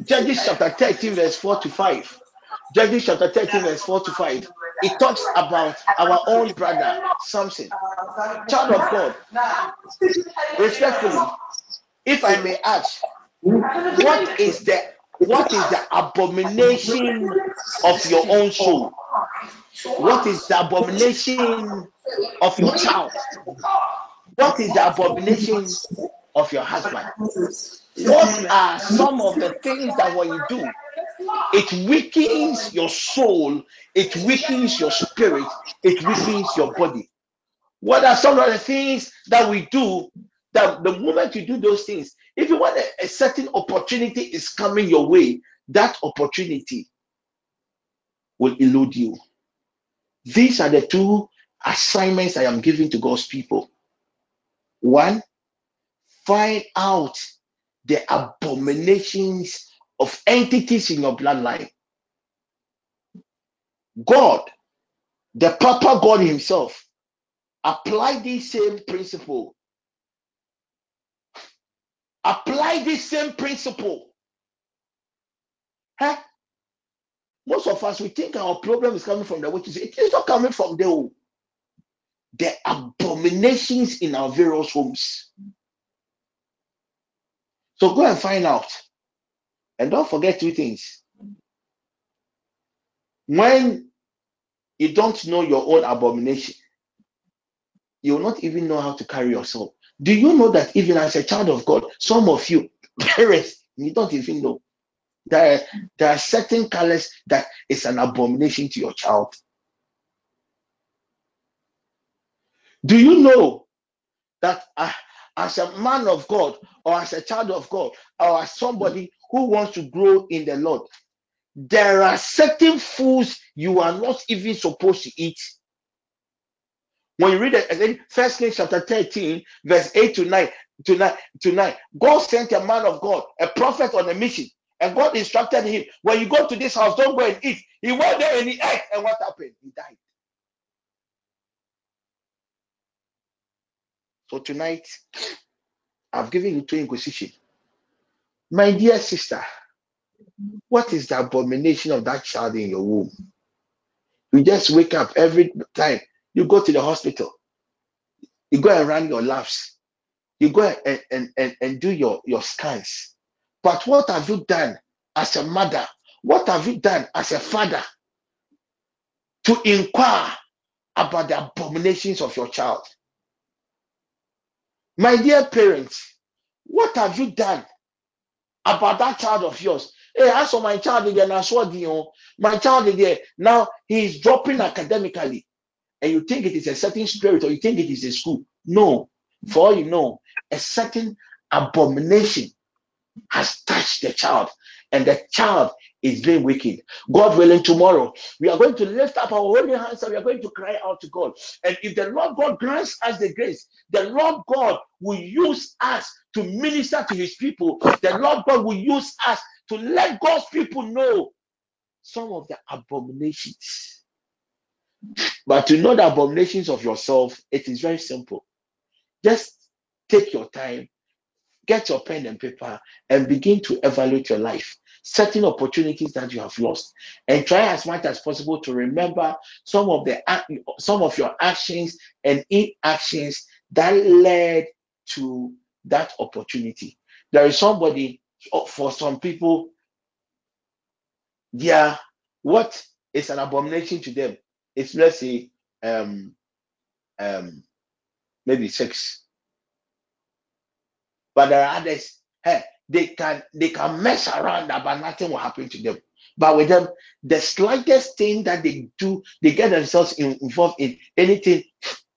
[0.04, 2.20] Judges chapter 13, verse 4 to 5,
[2.74, 4.50] Judges chapter 13, verse 4 to 5,
[4.82, 7.68] it talks about our own brother Samson,
[8.48, 9.14] child of God.
[10.58, 11.26] Respectfully,
[12.06, 13.02] if I may ask,
[13.40, 14.80] what is the
[15.18, 17.28] what is the abomination
[17.84, 18.92] of your own soul?
[19.98, 21.86] What is the abomination
[22.40, 23.12] of your child?
[24.36, 25.66] What is the abomination
[26.34, 27.08] of your husband?
[27.96, 30.70] What are some of the things that when you do,
[31.52, 33.62] it weakens your soul,
[33.94, 35.46] it weakens your spirit,
[35.82, 37.10] it weakens your body?
[37.80, 40.08] What are some of the things that we do
[40.52, 44.88] that the moment you do those things, even when a, a certain opportunity is coming
[44.88, 46.88] your way, that opportunity
[48.38, 49.16] will elude you?
[50.24, 51.28] These are the two
[51.64, 53.70] assignments I am giving to God's people.
[54.80, 55.22] One,
[56.26, 57.18] find out
[57.86, 61.68] the abominations of entities in your bloodline.
[64.06, 64.42] God,
[65.34, 66.84] the proper God Himself,
[67.64, 69.48] apply this same principle
[72.24, 74.10] Apply this same principle.
[75.98, 76.16] Huh?
[77.46, 79.76] Most of us we think our problem is coming from the witches.
[79.76, 81.10] It is not coming from the
[82.38, 85.30] the abominations in our various homes.
[87.80, 88.66] So go and find out.
[89.78, 91.02] And don't forget two things.
[93.26, 93.88] When
[94.78, 96.54] you don't know your own abomination,
[98.02, 99.70] you will not even know how to carry yourself.
[100.02, 102.70] Do you know that even as a child of God, some of you
[103.00, 104.60] parents, you don't even know
[105.26, 105.60] there,
[105.98, 109.34] there are certain colors that is an abomination to your child.
[112.84, 113.66] Do you know
[114.42, 114.92] that uh,
[115.36, 119.46] as a man of God or as a child of God or as somebody who
[119.46, 120.82] wants to grow in the Lord,
[121.56, 125.38] there are certain foods you are not even supposed to eat.
[127.18, 130.48] When you read it First Kings chapter 13, verse 8 to 9
[130.86, 131.12] to 9
[131.42, 134.46] to 9, God sent a man of God, a prophet on a mission,
[134.80, 137.58] and God instructed him, when you go to this house, don't go and eat.
[137.82, 139.52] He went there and he ate, and what happened?
[139.62, 139.96] He died.
[144.30, 144.86] So tonight,
[146.12, 147.32] I've given you two inquisition.
[148.48, 149.42] My dear sister,
[150.68, 153.10] what is the abomination of that child in your womb?
[154.32, 155.98] You just wake up every time
[156.32, 157.32] you go to the hospital,
[158.52, 159.76] you go and run your labs,
[160.38, 163.16] you go and, and, and, and do your, your scans.
[163.64, 164.78] But what have you done
[165.16, 165.88] as a mother?
[166.22, 167.82] What have you done as a father
[169.42, 170.30] to inquire
[170.94, 172.86] about the abominations of your child?
[175.00, 176.18] My dear parents,
[176.64, 177.64] what have you done
[178.66, 179.94] about that child of yours?
[180.14, 182.04] Hey, as for my child again, I saw the
[182.38, 183.16] my child again.
[183.38, 185.46] Now he is dropping academically,
[186.02, 188.44] and you think it is a certain spirit, or you think it is a school.
[188.66, 189.08] No,
[189.48, 190.20] for all you know,
[190.50, 191.16] a certain
[191.50, 192.50] abomination
[193.30, 194.50] has touched the child,
[194.92, 195.70] and the child
[196.02, 196.80] is being wicked.
[197.12, 200.22] God willing, tomorrow we are going to lift up our holy hands and we are
[200.24, 201.32] going to cry out to God.
[201.64, 206.10] And if the Lord God grants us the grace, the Lord God will use us
[206.34, 207.78] to minister to his people.
[208.02, 209.40] The Lord God will use us
[209.70, 211.30] to let God's people know
[212.02, 214.02] some of the abominations.
[215.46, 218.44] But to know the abominations of yourself, it is very simple.
[219.24, 219.52] Just
[220.08, 220.80] take your time
[221.66, 226.40] get your pen and paper and begin to evaluate your life certain opportunities that you
[226.40, 226.92] have lost.
[227.28, 230.22] And try as much as possible to remember some of the
[230.78, 234.66] some of your actions and inactions that led
[235.10, 235.52] to
[235.86, 236.98] that opportunity.
[237.32, 238.20] There is somebody
[238.52, 239.70] oh, for some people
[241.52, 241.96] yeah
[242.42, 244.36] what is an abomination to them
[244.76, 245.50] it's let's say
[245.82, 246.34] um
[247.18, 247.62] um
[248.46, 249.22] maybe sex.
[251.34, 255.70] But there are others, hey, they can they can mess around but nothing will happen
[255.70, 255.98] to them.
[256.38, 256.88] But with them,
[257.24, 261.64] the slightest thing that they do, they get themselves in- involved in anything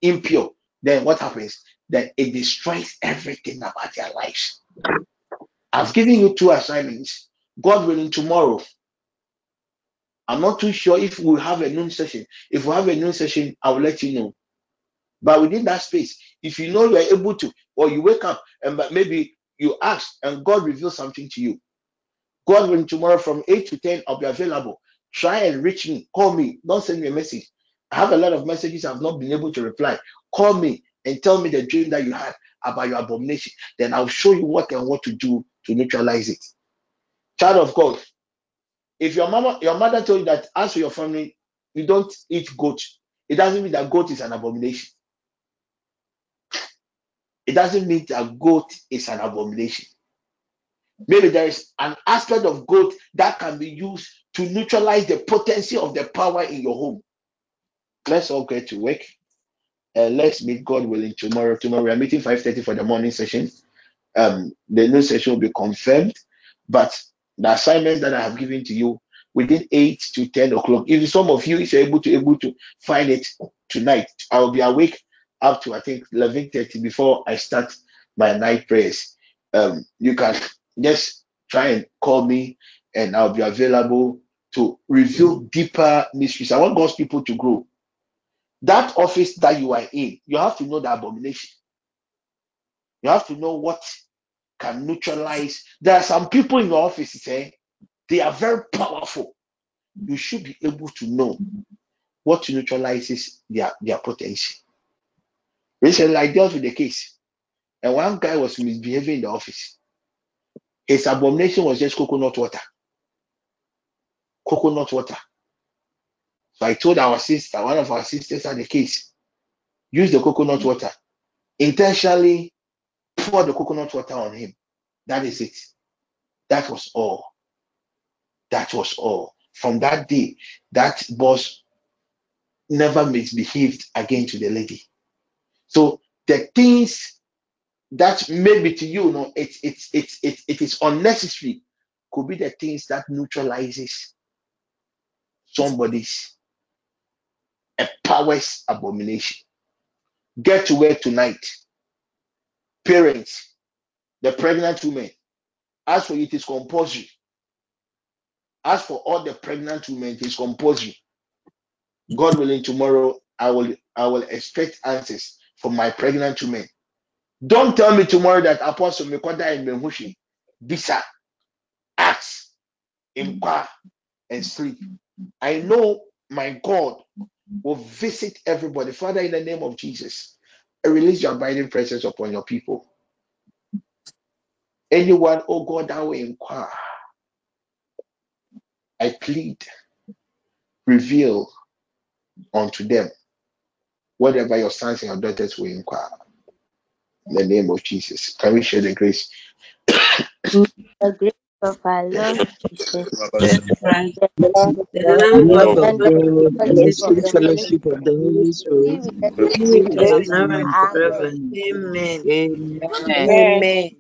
[0.02, 0.52] impure.
[0.84, 1.64] Then what happens?
[1.90, 4.62] Then it destroys everything about their lives.
[5.74, 7.30] I've given you two assignments.
[7.62, 8.62] God willing, tomorrow.
[10.28, 12.26] I'm not too sure if we'll have a noon session.
[12.52, 14.36] If we have a noon session, I will let you know.
[15.22, 18.44] But within that space, if you know you are able to, or you wake up
[18.64, 21.60] and but maybe you ask and God reveals something to you.
[22.46, 24.82] God will tomorrow from 8 to 10, I'll be available.
[25.14, 26.10] Try and reach me.
[26.14, 26.60] Call me.
[26.68, 27.50] Don't send me a message.
[27.92, 29.98] I have a lot of messages I've not been able to reply.
[30.36, 32.34] Call me and tell me the dream that you had
[32.66, 33.54] about your abomination.
[33.80, 36.44] Then I'll show you what and what to do to neutralize it.
[37.40, 38.00] Child of God,
[39.00, 41.38] if your mama, your mother told you that as for your family,
[41.74, 42.82] you don't eat goat,
[43.30, 44.90] it doesn't mean that goat is an abomination.
[47.48, 49.86] It doesn't mean that goat is an abomination.
[51.08, 55.78] Maybe there is an aspect of goat that can be used to neutralize the potency
[55.78, 57.02] of the power in your home.
[58.08, 59.02] Let's all get to work.
[59.96, 61.56] and let's meet God willing tomorrow.
[61.58, 63.52] Tomorrow we are meeting 5:30 for the morning session.
[64.16, 66.16] Um, the new session will be confirmed,
[66.70, 67.00] but
[67.38, 69.00] the assignment that I have given to you
[69.34, 70.86] within 8 to 10 o'clock.
[70.88, 73.28] If some of you is able to able to find it
[73.70, 75.02] tonight, I will be awake
[75.44, 77.76] up to I think 11:30 before I start
[78.18, 79.18] my night prayers.
[79.54, 80.36] Um, you can
[80.82, 82.60] just try and call me,
[82.96, 84.22] and I'll be available
[84.56, 86.54] to reveal deeper mysteries.
[86.54, 87.68] I want God's people to grow.
[88.64, 91.52] That office that you are in, you have to know the abomination.
[93.04, 93.84] You have to know what
[94.60, 95.64] can neutralize.
[95.82, 97.54] There are some people in your office, say,
[98.10, 99.36] they are very powerful.
[100.06, 101.38] You should be able to know
[102.24, 104.00] what neutralizes their, their
[105.84, 107.18] Recently, I dealt with a case,
[107.84, 109.78] and one guy was misbehaving in the office.
[110.88, 112.62] His abomination was just coconut water.
[114.48, 115.18] Coconut water.
[116.54, 119.12] So I told our sister, one of our sisters had the case,
[119.92, 120.90] use the coconut water.
[121.60, 122.54] Intentionally
[123.18, 124.56] pour the coconut water on him.
[125.08, 125.58] That is it.
[126.48, 127.26] That was all.
[128.52, 129.34] That was all.
[129.54, 130.38] From that day,
[130.72, 131.62] that boss
[132.70, 134.82] never misbehaved again to the lady.
[135.74, 137.20] So the things
[137.94, 141.64] that maybe to you, you know, it's it's it's it, it is unnecessary
[142.14, 144.14] could be the things that neutralizes
[145.48, 146.36] somebody's
[147.80, 149.38] a powers abomination.
[150.42, 151.46] Get to work tonight.
[152.86, 153.56] Parents,
[154.22, 155.12] the pregnant women,
[155.88, 157.10] as for it is compulsory.
[158.66, 160.98] As for all the pregnant women, it is compulsory.
[162.18, 166.68] God willing, tomorrow I will I will expect answers from my pregnant women.
[167.46, 170.16] Don't tell me tomorrow that Apostle Mekoda and Mehushi,
[170.66, 171.02] Bisa,
[171.98, 172.48] ask,
[173.16, 173.68] inquire,
[174.30, 174.80] and sleep.
[175.42, 176.98] I know my God
[177.64, 178.92] will visit everybody.
[178.94, 180.38] Father, in the name of Jesus,
[180.86, 182.86] I release your abiding presence upon your people.
[184.92, 186.70] Anyone, oh God, that will inquire,
[189.00, 189.58] I plead,
[190.88, 191.52] reveal
[192.54, 193.10] unto them
[194.18, 196.10] whatever your sons and your daughters will inquire.
[197.28, 198.34] In the name of Jesus.
[198.36, 199.30] Can we share the grace?
[201.02, 201.34] The grace
[201.64, 203.10] of our Lord Jesus,
[203.40, 206.84] the love of the God, love Love of of and the God, God and and
[206.84, 208.46] fellowship the the of sweet sweet the Holy fellowship fellowship of of the the Holy
[208.46, 210.30] Holy Spirit Spirit be Spirit with us be be now with with and us us
[210.30, 210.52] now forevermore.
[210.52, 210.76] and now Amen.
[210.80, 211.28] forever.
[211.28, 211.72] and forever.
[211.72, 212.26] Amen.
[212.28, 213.30] Amen.
[213.30, 213.92] Amen.